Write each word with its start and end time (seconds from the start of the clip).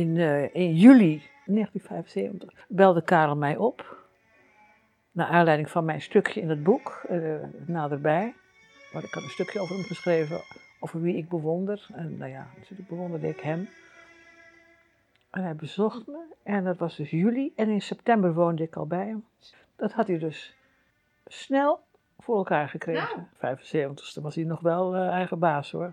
in, 0.00 0.16
eh, 0.16 0.54
in 0.54 0.74
juli 0.74 1.22
1975 1.44 2.66
belde 2.68 3.02
Karel 3.02 3.36
mij 3.36 3.56
op. 3.56 3.98
Naar 5.12 5.26
aanleiding 5.26 5.70
van 5.70 5.84
mijn 5.84 6.00
stukje 6.00 6.40
in 6.40 6.48
het 6.48 6.62
boek, 6.62 7.02
eh, 7.08 7.34
naderbij. 7.66 8.34
Maar 8.92 9.02
ik 9.02 9.12
had 9.12 9.22
een 9.22 9.28
stukje 9.28 9.60
over 9.60 9.74
hem 9.74 9.84
geschreven, 9.84 10.40
over 10.80 11.00
wie 11.00 11.16
ik 11.16 11.28
bewonder. 11.28 11.86
En 11.92 12.16
nou 12.16 12.30
ja, 12.30 12.46
natuurlijk 12.58 12.88
bewonderde 12.88 13.28
ik 13.28 13.40
hem. 13.40 13.68
En 15.30 15.42
hij 15.42 15.54
bezocht 15.54 16.06
me. 16.06 16.24
En 16.42 16.64
dat 16.64 16.78
was 16.78 16.96
dus 16.96 17.10
juli. 17.10 17.52
En 17.56 17.68
in 17.68 17.82
september 17.82 18.34
woonde 18.34 18.62
ik 18.62 18.76
al 18.76 18.86
bij 18.86 19.06
hem. 19.06 19.24
Dat 19.76 19.92
had 19.92 20.06
hij 20.06 20.18
dus 20.18 20.56
snel 21.26 21.80
voor 22.18 22.36
elkaar 22.36 22.68
gekregen. 22.68 23.28
75ste 23.34 24.22
was 24.22 24.34
hij 24.34 24.44
nog 24.44 24.60
wel 24.60 24.94
eh, 24.94 25.08
eigen 25.08 25.38
baas 25.38 25.70
hoor. 25.70 25.92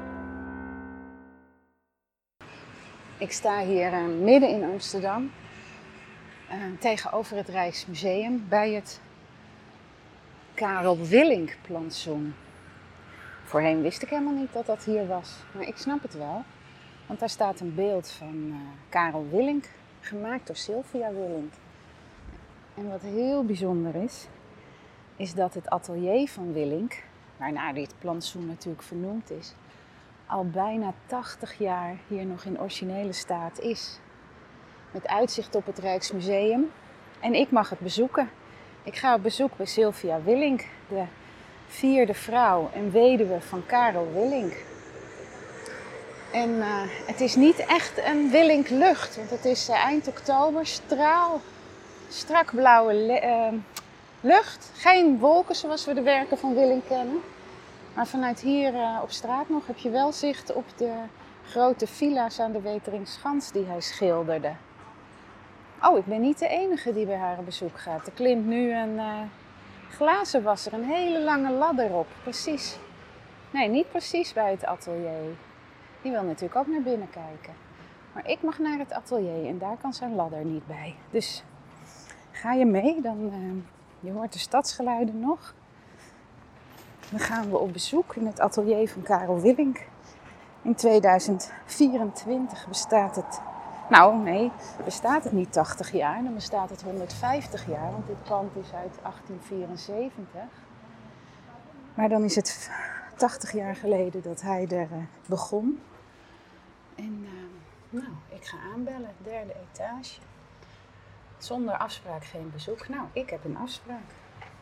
Ik 3.21 3.31
sta 3.31 3.63
hier 3.63 3.93
uh, 3.93 4.05
midden 4.21 4.49
in 4.49 4.63
Amsterdam, 4.63 5.31
uh, 6.51 6.55
tegenover 6.79 7.37
het 7.37 7.47
Rijksmuseum, 7.49 8.45
bij 8.49 8.71
het 8.71 9.01
Karel 10.53 10.97
Willink 10.97 11.57
plantsoen. 11.61 12.33
Voorheen 13.43 13.81
wist 13.81 14.01
ik 14.01 14.09
helemaal 14.09 14.33
niet 14.33 14.53
dat 14.53 14.65
dat 14.65 14.83
hier 14.83 15.07
was, 15.07 15.35
maar 15.51 15.67
ik 15.67 15.77
snap 15.77 16.01
het 16.01 16.13
wel. 16.13 16.43
Want 17.07 17.19
daar 17.19 17.29
staat 17.29 17.59
een 17.59 17.75
beeld 17.75 18.09
van 18.09 18.45
uh, 18.47 18.55
Karel 18.89 19.27
Willink, 19.31 19.65
gemaakt 19.99 20.47
door 20.47 20.55
Sylvia 20.55 21.11
Willink. 21.13 21.53
En 22.75 22.89
wat 22.89 23.01
heel 23.01 23.45
bijzonder 23.45 23.95
is, 23.95 24.27
is 25.15 25.33
dat 25.33 25.53
het 25.53 25.69
atelier 25.69 26.29
van 26.29 26.53
Willink, 26.53 27.03
waarnaar 27.37 27.73
dit 27.73 27.93
plantsoen 27.99 28.45
natuurlijk 28.45 28.83
vernoemd 28.83 29.31
is, 29.31 29.53
al 30.31 30.49
bijna 30.49 30.93
80 31.05 31.57
jaar 31.57 31.97
hier 32.07 32.25
nog 32.25 32.43
in 32.43 32.59
originele 32.59 33.13
staat 33.13 33.59
is. 33.59 33.99
Met 34.91 35.07
uitzicht 35.07 35.55
op 35.55 35.65
het 35.65 35.77
Rijksmuseum. 35.77 36.71
En 37.19 37.33
ik 37.33 37.51
mag 37.51 37.69
het 37.69 37.79
bezoeken. 37.79 38.29
Ik 38.83 38.95
ga 38.95 39.15
op 39.15 39.23
bezoek 39.23 39.57
bij 39.57 39.65
Sylvia 39.65 40.21
Willink, 40.23 40.65
de 40.87 41.03
vierde 41.67 42.13
vrouw 42.13 42.69
en 42.73 42.91
weduwe 42.91 43.41
van 43.41 43.65
Karel 43.65 44.11
Willink. 44.13 44.53
En 46.33 46.49
uh, 46.49 46.65
het 47.05 47.21
is 47.21 47.35
niet 47.35 47.65
echt 47.65 48.05
een 48.05 48.29
Willink 48.29 48.69
lucht, 48.69 49.15
want 49.15 49.29
het 49.29 49.45
is 49.45 49.69
uh, 49.69 49.83
eind 49.83 50.07
oktober, 50.07 50.65
straal, 50.65 51.41
strak 52.09 52.55
blauwe 52.55 53.21
uh, 53.23 53.59
lucht. 54.21 54.71
Geen 54.75 55.19
wolken 55.19 55.55
zoals 55.55 55.85
we 55.85 55.93
de 55.93 56.01
werken 56.01 56.37
van 56.37 56.53
Willink 56.53 56.87
kennen. 56.87 57.21
Maar 57.93 58.07
vanuit 58.07 58.39
hier 58.39 58.73
uh, 58.73 58.99
op 59.01 59.11
straat 59.11 59.49
nog 59.49 59.67
heb 59.67 59.77
je 59.77 59.89
wel 59.89 60.11
zicht 60.11 60.53
op 60.53 60.65
de 60.75 60.93
grote 61.45 61.87
villa's 61.87 62.39
aan 62.39 62.51
de 62.51 62.61
Weteringschans 62.61 63.51
die 63.51 63.65
hij 63.65 63.81
schilderde. 63.81 64.51
Oh, 65.83 65.97
ik 65.97 66.05
ben 66.05 66.21
niet 66.21 66.39
de 66.39 66.47
enige 66.47 66.93
die 66.93 67.05
bij 67.05 67.17
haar 67.17 67.43
bezoek 67.43 67.79
gaat. 67.79 68.07
Er 68.07 68.13
klimt 68.13 68.45
nu 68.45 68.73
een 68.73 68.95
uh, 68.95 69.19
glazenwasser, 69.89 70.73
een 70.73 70.83
hele 70.83 71.23
lange 71.23 71.51
ladder 71.51 71.93
op. 71.93 72.07
Precies. 72.23 72.77
Nee, 73.51 73.69
niet 73.69 73.89
precies 73.89 74.33
bij 74.33 74.51
het 74.51 74.65
atelier. 74.65 75.35
Die 76.01 76.11
wil 76.11 76.23
natuurlijk 76.23 76.55
ook 76.55 76.67
naar 76.67 76.81
binnen 76.81 77.09
kijken. 77.09 77.53
Maar 78.13 78.27
ik 78.27 78.41
mag 78.41 78.59
naar 78.59 78.79
het 78.79 78.93
atelier 78.93 79.47
en 79.47 79.57
daar 79.57 79.77
kan 79.81 79.93
zijn 79.93 80.15
ladder 80.15 80.45
niet 80.45 80.67
bij. 80.67 80.95
Dus 81.09 81.43
ga 82.31 82.53
je 82.53 82.65
mee, 82.65 83.01
dan 83.01 83.17
uh, 83.25 83.63
je 83.99 84.11
hoort 84.11 84.33
de 84.33 84.39
stadsgeluiden 84.39 85.19
nog. 85.19 85.53
Dan 87.11 87.19
gaan 87.19 87.49
we 87.49 87.57
op 87.57 87.73
bezoek 87.73 88.15
in 88.15 88.25
het 88.25 88.39
atelier 88.39 88.89
van 88.89 89.01
Karel 89.01 89.41
Willink. 89.41 89.87
In 90.61 90.75
2024 90.75 92.67
bestaat 92.67 93.15
het, 93.15 93.41
nou 93.89 94.17
nee, 94.17 94.51
bestaat 94.83 95.23
het 95.23 95.33
niet 95.33 95.53
80 95.53 95.91
jaar, 95.91 96.23
dan 96.23 96.33
bestaat 96.33 96.69
het 96.69 96.81
150 96.81 97.67
jaar, 97.67 97.91
want 97.91 98.07
dit 98.07 98.23
pand 98.23 98.55
is 98.55 98.73
uit 98.73 98.97
1874. 99.01 100.41
Maar 101.93 102.09
dan 102.09 102.23
is 102.23 102.35
het 102.35 102.71
80 103.15 103.51
jaar 103.51 103.75
geleden 103.75 104.21
dat 104.21 104.41
hij 104.41 104.67
er 104.67 104.87
uh, 104.91 105.03
begon. 105.25 105.81
En 106.95 107.19
uh, 107.23 107.29
nou, 107.89 108.13
ik 108.29 108.45
ga 108.45 108.57
aanbellen, 108.73 109.11
derde 109.17 109.53
etage. 109.71 110.19
Zonder 111.37 111.77
afspraak 111.77 112.25
geen 112.25 112.51
bezoek. 112.53 112.87
Nou, 112.87 113.05
ik 113.13 113.29
heb 113.29 113.45
een 113.45 113.57
afspraak. 113.57 114.20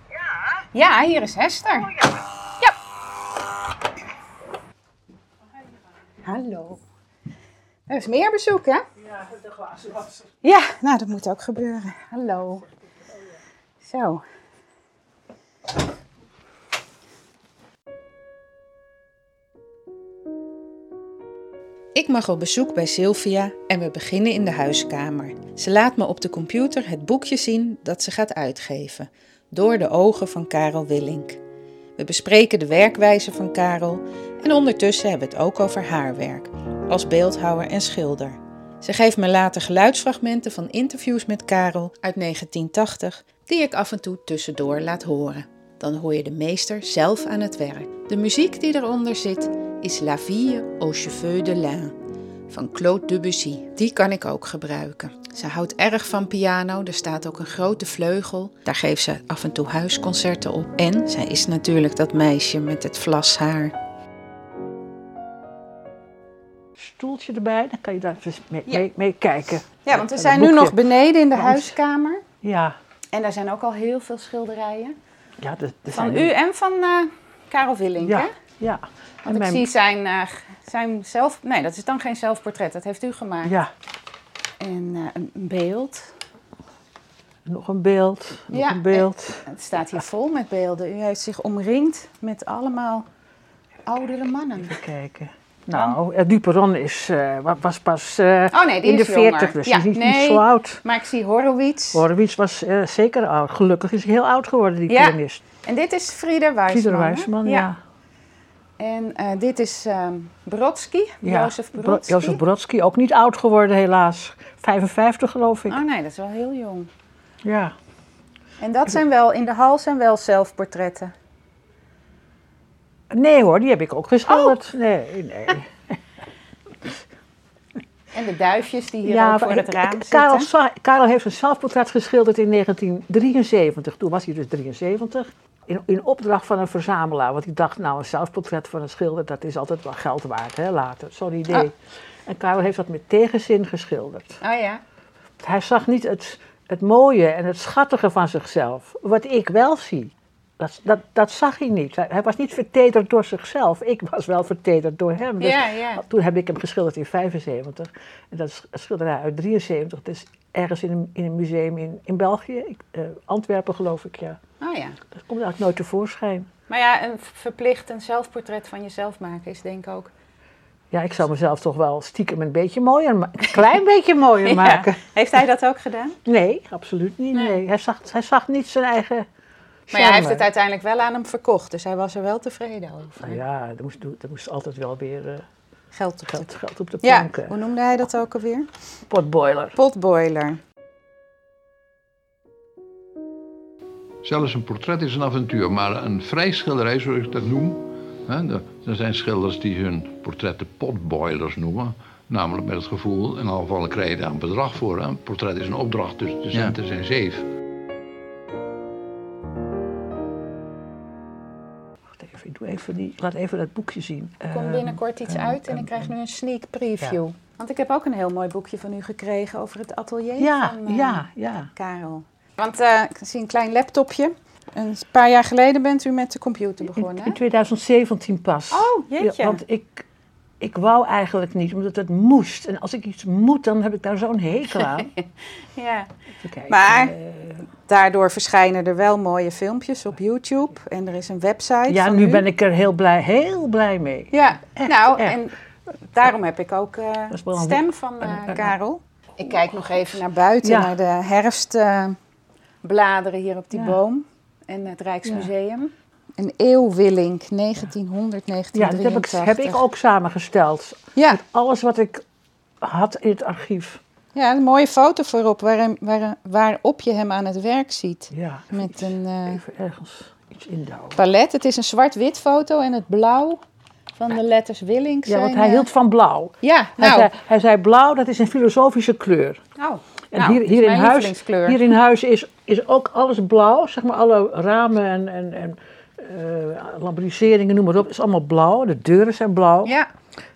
Ja? 0.10 0.64
Ja, 0.72 1.04
hier 1.06 1.22
is 1.22 1.36
Hester. 1.36 1.82
Oh, 1.82 1.90
ja. 1.90 2.28
Ja. 2.62 2.74
Hallo. 6.22 6.80
Er 7.88 7.96
is 7.96 8.08
meer 8.08 8.32
bezoek, 8.32 8.66
hè? 8.66 8.72
Ja, 8.72 9.28
de 9.42 9.50
glazenwasser. 9.50 10.26
Ja, 10.40 10.62
nou, 10.82 10.98
dat 10.98 11.08
moet 11.08 11.28
ook 11.28 11.42
gebeuren. 11.42 11.96
Hallo. 12.10 12.64
Zo. 13.82 14.24
Ik 21.94 22.08
mag 22.08 22.30
op 22.30 22.40
bezoek 22.40 22.74
bij 22.74 22.86
Sylvia 22.86 23.52
en 23.68 23.80
we 23.80 23.92
beginnen 23.92 24.32
in 24.32 24.46
de 24.46 24.52
huiskamer. 24.52 25.34
Ze 25.56 25.72
laat 25.72 25.98
me 25.98 26.06
op 26.06 26.22
de 26.22 26.30
computer 26.30 26.90
het 26.90 27.06
boekje 27.06 27.38
zien 27.38 27.80
dat 27.84 28.04
ze 28.04 28.12
gaat 28.12 28.34
uitgeven, 28.34 29.10
door 29.50 29.78
de 29.78 29.90
ogen 29.90 30.28
van 30.28 30.48
Karel 30.48 30.86
Willink. 30.86 31.38
We 31.98 32.04
bespreken 32.04 32.60
de 32.60 32.68
werkwijze 32.68 33.32
van 33.32 33.52
Karel 33.52 34.00
en 34.44 34.52
ondertussen 34.52 35.10
hebben 35.10 35.30
we 35.30 35.36
het 35.36 35.44
ook 35.44 35.60
over 35.60 35.84
haar 35.84 36.16
werk, 36.16 36.50
als 36.90 37.08
beeldhouwer 37.08 37.68
en 37.68 37.82
schilder. 37.82 38.40
Ze 38.80 38.94
geeft 38.94 39.18
me 39.18 39.28
later 39.28 39.62
geluidsfragmenten 39.62 40.52
van 40.52 40.70
interviews 40.70 41.26
met 41.26 41.46
Karel 41.46 41.92
uit 42.00 42.16
1980, 42.16 43.24
die 43.46 43.62
ik 43.62 43.74
af 43.74 43.92
en 43.92 44.02
toe 44.02 44.18
tussendoor 44.26 44.82
laat 44.82 45.04
horen. 45.04 45.46
Dan 45.78 45.96
hoor 45.96 46.16
je 46.16 46.24
de 46.24 46.32
meester 46.32 46.84
zelf 46.84 47.26
aan 47.26 47.40
het 47.40 47.58
werk. 47.58 47.88
De 48.08 48.18
muziek 48.18 48.60
die 48.60 48.76
eronder 48.76 49.16
zit 49.16 49.50
is 49.82 50.00
La 50.00 50.18
Vie 50.18 50.62
aux 50.80 51.02
cheveux 51.02 51.44
de 51.44 51.56
lin 51.56 51.92
van 52.48 52.72
Claude 52.72 53.06
Debussy. 53.06 53.56
Die 53.76 53.94
kan 53.94 54.12
ik 54.12 54.26
ook 54.26 54.46
gebruiken. 54.46 55.19
Ze 55.34 55.48
houdt 55.48 55.76
erg 55.76 56.08
van 56.08 56.28
piano, 56.28 56.84
er 56.84 56.94
staat 56.94 57.28
ook 57.28 57.40
een 57.40 57.46
grote 57.46 57.86
vleugel. 57.86 58.52
Daar 58.64 58.76
geeft 58.76 59.02
ze 59.02 59.22
af 59.28 59.44
en 59.44 59.52
toe 59.52 59.68
huisconcerten 59.68 60.52
op. 60.52 60.66
En 60.76 61.10
zij 61.10 61.26
is 61.26 61.48
natuurlijk 61.48 61.96
dat 61.96 62.14
meisje 62.14 62.60
met 62.60 62.84
het 62.84 62.98
vlashaar. 62.98 63.88
Stoeltje 66.74 67.34
erbij, 67.34 67.68
dan 67.70 67.82
kan 67.82 67.94
je 67.94 68.00
daar 68.00 68.16
eens 68.24 68.42
mee, 68.48 68.64
Ja. 68.66 68.78
mee, 68.80 68.94
mee 68.96 69.14
kijken. 69.20 69.62
Ja, 69.84 69.98
want 69.98 70.10
we 70.10 70.18
zijn 70.18 70.40
nu 70.40 70.54
nog 70.54 70.74
beneden 70.74 71.22
in 71.22 71.30
de 71.30 71.36
Langs. 71.36 71.50
huiskamer. 71.52 72.20
Ja, 72.40 72.76
En 73.10 73.22
daar 73.22 73.34
zijn 73.34 73.52
ook 73.52 73.62
al 73.62 73.74
heel 73.74 74.00
veel 74.00 74.18
schilderijen. 74.18 74.96
ja 75.40 75.56
de, 75.56 75.74
de 75.82 75.92
Van 75.92 76.16
u 76.18 76.30
en 76.30 76.50
van 76.56 76.72
eh 76.82 77.02
Karel 77.48 77.76
Willink, 77.76 78.10
hè? 78.10 78.16
Ja, 78.18 78.28
ja. 78.58 78.80
Want 79.24 79.36
En 79.36 79.42
ik 79.42 79.48
zie 79.52 79.66
zijn, 79.68 80.06
eh, 80.06 80.22
zijn 80.70 81.06
zelf... 81.06 81.40
Nee, 81.44 81.62
dat 81.62 81.78
is 81.78 81.86
dan 81.86 82.00
geen 82.00 82.16
zelfportret. 82.16 82.74
Dat 82.74 82.84
heeft 82.84 83.04
u 83.04 83.12
gemaakt. 83.14 83.50
Ja, 83.50 83.72
En 84.60 84.92
eh, 84.96 85.02
een 85.14 85.30
beeld. 85.34 86.14
nog 87.44 87.68
een 87.68 87.82
beeld, 87.82 88.32
nog 88.48 88.60
Ja, 88.60 88.72
een 88.72 88.82
beeld. 88.82 89.42
Het 89.46 89.62
staat 89.62 89.90
hier 89.90 90.02
vol 90.02 90.28
met 90.28 90.50
beelden. 90.50 90.98
U 90.98 91.02
heeft 91.02 91.20
zich 91.22 91.42
omringd 91.42 92.08
met 92.20 92.46
allemaal 92.46 93.06
oudere 93.84 94.24
mannen. 94.26 94.60
Even 94.60 94.80
kijken. 94.80 95.30
Nou, 95.64 96.14
eh, 96.16 96.28
Duperon 96.28 96.76
is, 96.76 97.10
eh, 97.10 97.40
wa- 97.40 97.58
was 97.62 97.80
pas 97.80 98.18
eh, 98.18 98.46
Oh 98.54 98.66
nee, 98.66 98.82
in 98.82 98.96
de. 98.96 99.06
40, 99.06 99.52
dus 99.52 99.68
Ja, 99.68 99.78
is 99.78 99.84
niet, 99.84 99.98
nee. 99.98 100.14
niet 100.18 100.28
zo 100.28 100.38
oud. 100.38 100.80
Maar 100.84 100.96
ik 100.96 101.04
zie 101.04 101.24
Horowitz. 101.24 101.94
Horowitz 101.94 102.36
was 102.36 102.64
eh, 102.64 102.86
zeker 102.86 103.28
oud. 103.28 103.50
Gelukkig 103.52 103.92
is 103.92 104.04
hij 104.04 104.14
heel 104.14 104.28
oud 104.28 104.48
geworden, 104.48 104.80
die 104.80 104.92
Ja. 104.92 105.08
pianist. 105.08 105.42
En 105.66 105.76
dit 105.76 105.92
is 105.94 106.10
Frieder 106.12 106.54
Wijsman. 106.56 106.82
Frieder? 106.82 107.00
Wijsman, 107.00 107.48
ja. 107.48 107.76
En 108.80 109.16
eh, 109.16 109.32
dit 109.40 109.60
is 109.60 109.86
ehm 109.86 110.14
Brodsky, 110.44 111.02
ja. 111.20 111.42
Jozef 111.44 111.72
Bro- 111.72 111.82
Brodsky. 111.82 112.12
Jozef 112.12 112.36
Brodsky, 112.36 112.82
ook 112.82 112.96
niet 112.96 113.14
oud 113.14 113.38
geworden 113.38 113.76
helaas. 113.76 114.36
55 114.56 115.32
geloof 115.32 115.64
ik. 115.64 115.72
Oh 115.72 115.86
nee, 115.86 116.02
dat 116.02 116.12
is 116.12 116.18
wel 116.18 116.28
heel 116.28 116.54
jong. 116.54 116.88
Ja. 117.36 117.72
En 118.62 118.72
dat 118.72 118.92
zijn 118.92 119.10
wel, 119.10 119.32
in 119.32 119.46
de 119.46 119.54
hal 119.54 119.78
zijn 119.78 119.98
wel 119.98 120.18
zelfportretten. 120.18 121.14
Nee 123.14 123.44
hoor, 123.44 123.60
die 123.60 123.70
heb 123.70 123.82
ik 123.82 123.94
ook 123.94 124.08
geschilderd. 124.08 124.72
Oh. 124.74 124.80
Nee, 124.80 125.24
nee. 125.24 125.46
En 128.14 128.26
de 128.26 128.36
duifjes 128.38 128.92
die 128.92 129.02
hier 129.02 129.32
ook 129.34 129.40
voor 129.40 129.52
het 129.52 129.74
raam 129.74 129.98
Karel, 130.10 130.40
zitten. 130.40 130.72
Karel 130.82 131.06
heeft 131.06 131.26
een 131.26 131.32
zelfportret 131.32 131.90
geschilderd 131.90 132.38
in 132.38 132.52
1973. 132.52 133.96
Toen 133.98 134.10
was 134.10 134.26
hij 134.26 134.34
dus 134.34 134.48
73. 134.48 135.32
In, 135.70 135.82
in 135.86 136.04
opdracht 136.04 136.46
van 136.46 136.60
een 136.60 136.68
verzamelaar. 136.68 137.34
Want 137.34 137.46
ik 137.46 137.56
dacht, 137.56 137.78
nou, 137.78 137.98
een 137.98 138.06
zelfportret 138.06 138.68
van 138.68 138.82
een 138.82 138.90
schilder, 138.90 139.26
dat 139.26 139.44
is 139.44 139.58
altijd 139.58 139.84
wel 139.84 139.94
geld 139.94 140.24
waard, 140.24 140.56
hè, 140.56 140.72
later. 140.72 141.08
Zo'n 141.12 141.34
idee. 141.34 141.56
Ah. 141.56 141.70
En 142.26 142.38
Karel 142.38 142.60
heeft 142.60 142.78
dat 142.78 142.88
met 142.88 143.10
tegenzin 143.10 143.66
geschilderd. 143.66 144.40
Oh 144.44 144.60
ja. 144.60 144.82
Hij 145.44 145.62
zag 145.62 145.88
niet 145.88 146.04
het, 146.04 146.40
het 146.66 146.82
mooie 146.82 147.28
en 147.28 147.46
het 147.46 147.58
schattige 147.58 148.10
van 148.10 148.28
zichzelf. 148.28 148.96
Wat 149.02 149.26
ik 149.26 149.50
wel 149.50 149.78
zie. 149.78 150.14
Dat, 150.56 150.80
dat, 150.84 151.00
dat 151.14 151.32
zag 151.32 151.60
hij 151.60 151.70
niet. 151.70 151.96
Hij, 151.96 152.08
hij 152.10 152.22
was 152.22 152.36
niet 152.36 152.54
vertederd 152.54 153.10
door 153.10 153.24
zichzelf. 153.24 153.82
Ik 153.82 154.02
was 154.10 154.26
wel 154.26 154.44
vertederd 154.44 155.00
door 155.00 155.14
hem. 155.14 155.40
Dus 155.40 155.52
Ja, 155.52 155.68
ja. 155.68 156.02
Toen 156.08 156.22
heb 156.22 156.38
ik 156.38 156.48
hem 156.48 156.58
geschilderd 156.58 156.96
in 156.96 157.06
75. 157.06 157.92
En 158.30 158.38
dat 158.38 158.48
is 158.48 158.64
een 158.70 158.80
schilderij 158.80 159.20
uit 159.22 159.38
73. 159.38 159.98
Het 159.98 160.08
is 160.08 160.26
ergens 160.52 160.84
in 160.84 160.92
een, 160.92 161.10
in 161.14 161.26
een 161.26 161.36
museum 161.36 161.78
in, 161.78 162.00
in 162.04 162.18
België. 162.18 162.58
Ik, 162.58 162.80
eh, 162.92 163.02
Antwerpen 163.26 163.76
geloof 163.76 164.06
ik, 164.06 164.16
ja. 164.16 164.40
Oh 164.62 164.76
ja. 164.76 164.88
Dat 165.10 165.26
komt 165.26 165.42
eigenlijk 165.42 165.60
nooit 165.60 165.76
tevoorschijn. 165.76 166.48
Maar 166.68 166.80
ja, 166.80 167.04
een 167.04 167.20
verplicht 167.20 167.90
een 167.90 168.02
zelfportret 168.02 168.68
van 168.68 168.82
jezelf 168.82 169.20
maken 169.20 169.52
is 169.52 169.62
denk 169.62 169.86
ik 169.88 169.94
ook... 169.94 170.10
Ja, 170.88 171.02
ik 171.02 171.14
zou 171.14 171.30
mezelf 171.30 171.60
toch 171.60 171.76
wel 171.76 172.02
stiekem 172.02 172.42
een 172.42 172.52
beetje 172.52 172.82
mooier, 172.82 173.10
een 173.10 173.32
klein 173.32 173.84
beetje 173.94 174.16
mooier 174.16 174.48
Ja. 174.48 174.54
maken. 174.54 174.96
Heeft 175.14 175.32
hij 175.32 175.46
dat 175.46 175.66
ook 175.66 175.80
gedaan? 175.80 176.12
Nee, 176.24 176.62
absoluut 176.70 177.18
niet. 177.18 177.34
Nee. 177.34 177.48
Nee. 177.48 177.68
Hij, 177.68 177.78
zag, 177.78 178.02
hij 178.12 178.22
zag 178.22 178.48
niet 178.48 178.68
zijn 178.68 178.86
eigen 178.86 179.28
Maar 179.92 180.02
ja, 180.02 180.08
hij 180.08 180.16
heeft 180.16 180.30
het 180.30 180.42
uiteindelijk 180.42 180.84
wel 180.84 181.00
aan 181.00 181.14
hem 181.14 181.26
verkocht, 181.26 181.72
dus 181.72 181.84
hij 181.84 181.96
was 181.96 182.16
er 182.16 182.22
wel 182.22 182.40
tevreden 182.40 182.90
over. 183.06 183.34
Ja, 183.34 183.68
er 183.78 183.84
moest, 183.84 184.04
er 184.04 184.30
moest 184.30 184.50
altijd 184.50 184.76
wel 184.76 184.98
weer 184.98 185.34
eh, 185.34 185.40
Geld 186.00 186.12
op 186.14 186.20
de... 186.20 186.26
geld, 186.26 186.56
geld 186.56 186.80
op 186.80 186.92
de 186.92 186.98
Ja, 187.02 187.18
planken. 187.20 187.48
hoe 187.48 187.58
noemde 187.58 187.82
hij 187.82 187.98
dat 187.98 188.18
ook 188.18 188.34
alweer? 188.34 188.66
Potboiler. 189.08 189.72
Potboiler. 189.76 190.58
Zelfs 194.22 194.54
een 194.54 194.64
portret 194.64 195.02
is 195.02 195.16
een 195.16 195.24
avontuur, 195.24 195.72
maar 195.72 196.04
een 196.06 196.22
vrijschilderij, 196.22 197.00
zoals 197.00 197.26
ik 197.26 197.32
dat 197.32 197.46
noem. 197.46 197.78
Hè, 198.28 198.54
er 198.86 198.96
zijn 198.96 199.14
schilders 199.16 199.60
die 199.60 199.76
hun 199.78 200.08
portretten 200.22 200.68
potboilers 200.78 201.56
noemen. 201.56 201.96
Namelijk 202.28 202.68
met 202.68 202.76
het 202.76 202.86
gevoel, 202.86 203.38
in 203.38 203.48
alle 203.48 203.62
gevallen 203.62 203.90
krijg 203.90 204.10
je 204.10 204.18
daar 204.18 204.32
een 204.32 204.40
bedrag 204.40 204.76
voor. 204.76 205.00
Hè. 205.00 205.08
Een 205.08 205.24
portret 205.24 205.58
is 205.58 205.68
een 205.68 205.74
opdracht, 205.74 206.20
dus 206.20 206.32
de 206.44 206.52
centen 206.52 206.88
zijn 206.88 207.04
zeef. 207.04 207.44
Ik 212.44 212.60
doe 212.60 212.68
even 212.68 212.96
die, 212.96 213.14
laat 213.18 213.34
even 213.34 213.58
dat 213.58 213.74
boekje 213.74 214.02
zien. 214.02 214.34
Er 214.38 214.50
komt 214.50 214.64
Ehm, 214.66 214.72
binnenkort 214.74 215.20
iets 215.20 215.34
ehm, 215.36 215.46
uit 215.46 215.66
en 215.68 215.72
ehm, 215.72 215.80
ik 215.80 215.86
krijg 215.86 216.10
nu 216.10 216.20
een 216.20 216.28
sneak 216.28 216.62
preview. 216.70 217.28
Want 217.56 217.70
ik 217.70 217.78
heb 217.78 217.90
ook 217.90 218.06
een 218.06 218.14
heel 218.14 218.30
mooi 218.30 218.48
boekje 218.48 218.78
van 218.78 218.94
u 218.94 219.02
gekregen 219.02 219.60
over 219.60 219.80
het 219.80 219.96
atelier 219.96 220.36
Ja, 220.36 220.70
van 220.74 220.88
eh, 220.88 220.96
ja, 220.98 221.30
ja. 221.36 221.70
Karel. 221.74 222.24
Want 222.56 222.80
eh, 222.80 223.02
ik 223.10 223.18
zie 223.22 223.42
een 223.42 223.48
klein 223.48 223.72
laptopje. 223.72 224.32
Een 224.74 224.96
paar 225.12 225.30
jaar 225.30 225.44
geleden 225.44 225.82
bent 225.82 226.06
u 226.06 226.10
met 226.12 226.32
de 226.32 226.40
computer 226.40 226.86
In, 226.86 226.92
begonnen, 226.94 227.18
hè? 227.24 227.26
in 227.28 227.34
2017 227.34 228.42
pas. 228.42 228.72
Oh, 228.74 229.10
jeetje. 229.10 229.44
Want 229.44 229.64
ik, 229.66 230.06
ik 230.58 230.78
wou 230.78 231.08
eigenlijk 231.08 231.54
niet, 231.54 231.74
omdat 231.74 231.96
het 231.96 232.10
moest. 232.10 232.66
En 232.66 232.80
als 232.80 232.94
ik 232.94 233.06
iets 233.06 233.26
moet, 233.26 233.64
dan 233.64 233.84
heb 233.84 233.94
ik 233.94 234.04
daar 234.04 234.18
zo'n 234.18 234.40
hekel 234.40 234.82
aan. 234.82 235.12
Ja. 235.74 236.06
Even 236.38 236.50
kijken, 236.50 236.70
Maar- 236.70 237.08
eh, 237.08 237.16
Daardoor 237.90 238.32
verschijnen 238.32 238.86
er 238.86 238.96
wel 238.96 239.18
mooie 239.18 239.52
filmpjes 239.52 240.06
op 240.06 240.20
YouTube. 240.20 240.80
En 240.88 241.08
er 241.08 241.14
is 241.14 241.30
een 241.30 241.40
website 241.40 241.94
ja, 241.94 242.06
van 242.06 242.16
nu 242.16 242.26
u. 242.26 242.30
ben 242.30 242.46
ik 242.46 242.62
er 242.62 242.72
heel 242.72 242.92
blij, 242.92 243.22
heel 243.22 243.68
blij 243.68 244.00
mee. 244.00 244.28
Ja, 244.32 244.60
Echt, 244.74 244.90
nou, 244.90 245.20
echt. 245.20 245.34
en 245.34 245.52
daarom 246.14 246.44
heb 246.44 246.60
ik 246.60 246.72
ook 246.72 246.96
eh, 246.96 247.12
de 247.46 247.58
stem 247.60 247.94
van 247.94 248.22
eh, 248.22 248.54
Karel. 248.54 249.02
Ik 249.36 249.50
kijk 249.50 249.74
nog 249.74 249.90
even 249.90 250.20
naar 250.20 250.32
buiten, 250.32 250.72
Ja. 250.72 250.80
naar 250.80 250.96
de 250.96 251.04
herfstbladeren 251.04 253.40
hier 253.40 253.58
op 253.58 253.66
die 253.70 253.80
Ja. 253.80 253.86
boom. 253.86 254.26
En 254.66 254.86
het 254.86 255.02
Rijksmuseum. 255.02 255.92
Een 256.36 256.54
eeuwwilling, 256.58 257.44
1900, 257.48 258.44
Ja, 258.46 258.54
dat 258.54 258.72
1983. 258.72 259.46
heb 259.46 259.58
ik, 259.58 259.64
heb 259.64 259.74
ik 259.74 259.82
ook 259.84 259.96
samengesteld. 259.96 260.96
Ja, 261.14 261.36
Alles 261.52 261.82
wat 261.82 261.98
ik 261.98 262.24
had 262.80 263.16
in 263.16 263.30
het 263.30 263.44
archief. 263.44 264.00
Ja, 264.40 264.52
een 264.56 264.64
mooie 264.64 264.88
foto 264.88 265.24
voorop 265.24 265.62
waar, 266.00 266.36
waarop 266.42 267.02
je 267.02 267.14
hem 267.14 267.32
aan 267.32 267.46
het 267.46 267.62
werk 267.62 267.92
ziet. 267.92 268.30
Ja, 268.34 268.60
Met 268.70 269.02
een 269.02 269.24
eh, 269.26 269.54
even 269.54 269.74
ergens 269.78 270.34
iets 270.48 270.68
indouwen. 270.68 271.08
palet. 271.16 271.52
Het 271.52 271.66
is 271.66 271.78
een 271.78 271.84
zwart-wit 271.84 272.40
foto 272.40 272.80
en 272.80 272.94
het 272.94 273.08
blauw 273.08 273.60
van 274.16 274.30
de 274.30 274.44
letters 274.44 274.82
Willink 274.82 275.26
Ja, 275.26 275.40
want 275.40 275.56
hij 275.56 275.66
eh, 275.66 275.72
hield 275.72 275.90
van 275.90 276.10
blauw. 276.10 276.52
Ja, 276.60 276.76
Hij, 276.98 277.08
nou. 277.08 277.20
zei, 277.20 277.30
hij 277.48 277.60
zei 277.60 277.78
blauw, 277.78 278.14
dat 278.14 278.28
is 278.28 278.40
een 278.40 278.48
filosofische 278.48 279.14
kleur. 279.18 279.62
oh, 279.80 279.92
En 280.30 280.40
nou, 280.40 280.52
hier, 280.52 280.62
hier, 280.62 280.84
in 280.84 280.90
huis, 280.90 281.44
hier 281.46 281.82
in 281.82 281.92
huis 281.94 282.24
is, 282.24 282.46
is 282.64 282.88
ook 282.88 283.10
alles 283.14 283.40
blauw. 283.48 283.88
Zeg 283.88 284.04
maar 284.04 284.16
alle 284.16 284.50
ramen 284.52 285.04
en, 285.04 285.28
en, 285.28 285.54
en 285.54 285.78
eh, 286.16 287.02
lambriseringen, 287.04 287.76
noem 287.76 287.86
maar 287.86 287.96
op, 287.96 288.08
is 288.10 288.20
allemaal 288.20 288.40
blauw. 288.40 288.86
De 288.86 289.02
deuren 289.02 289.34
zijn 289.34 289.54
blauw. 289.54 289.86
Ja, 289.86 290.08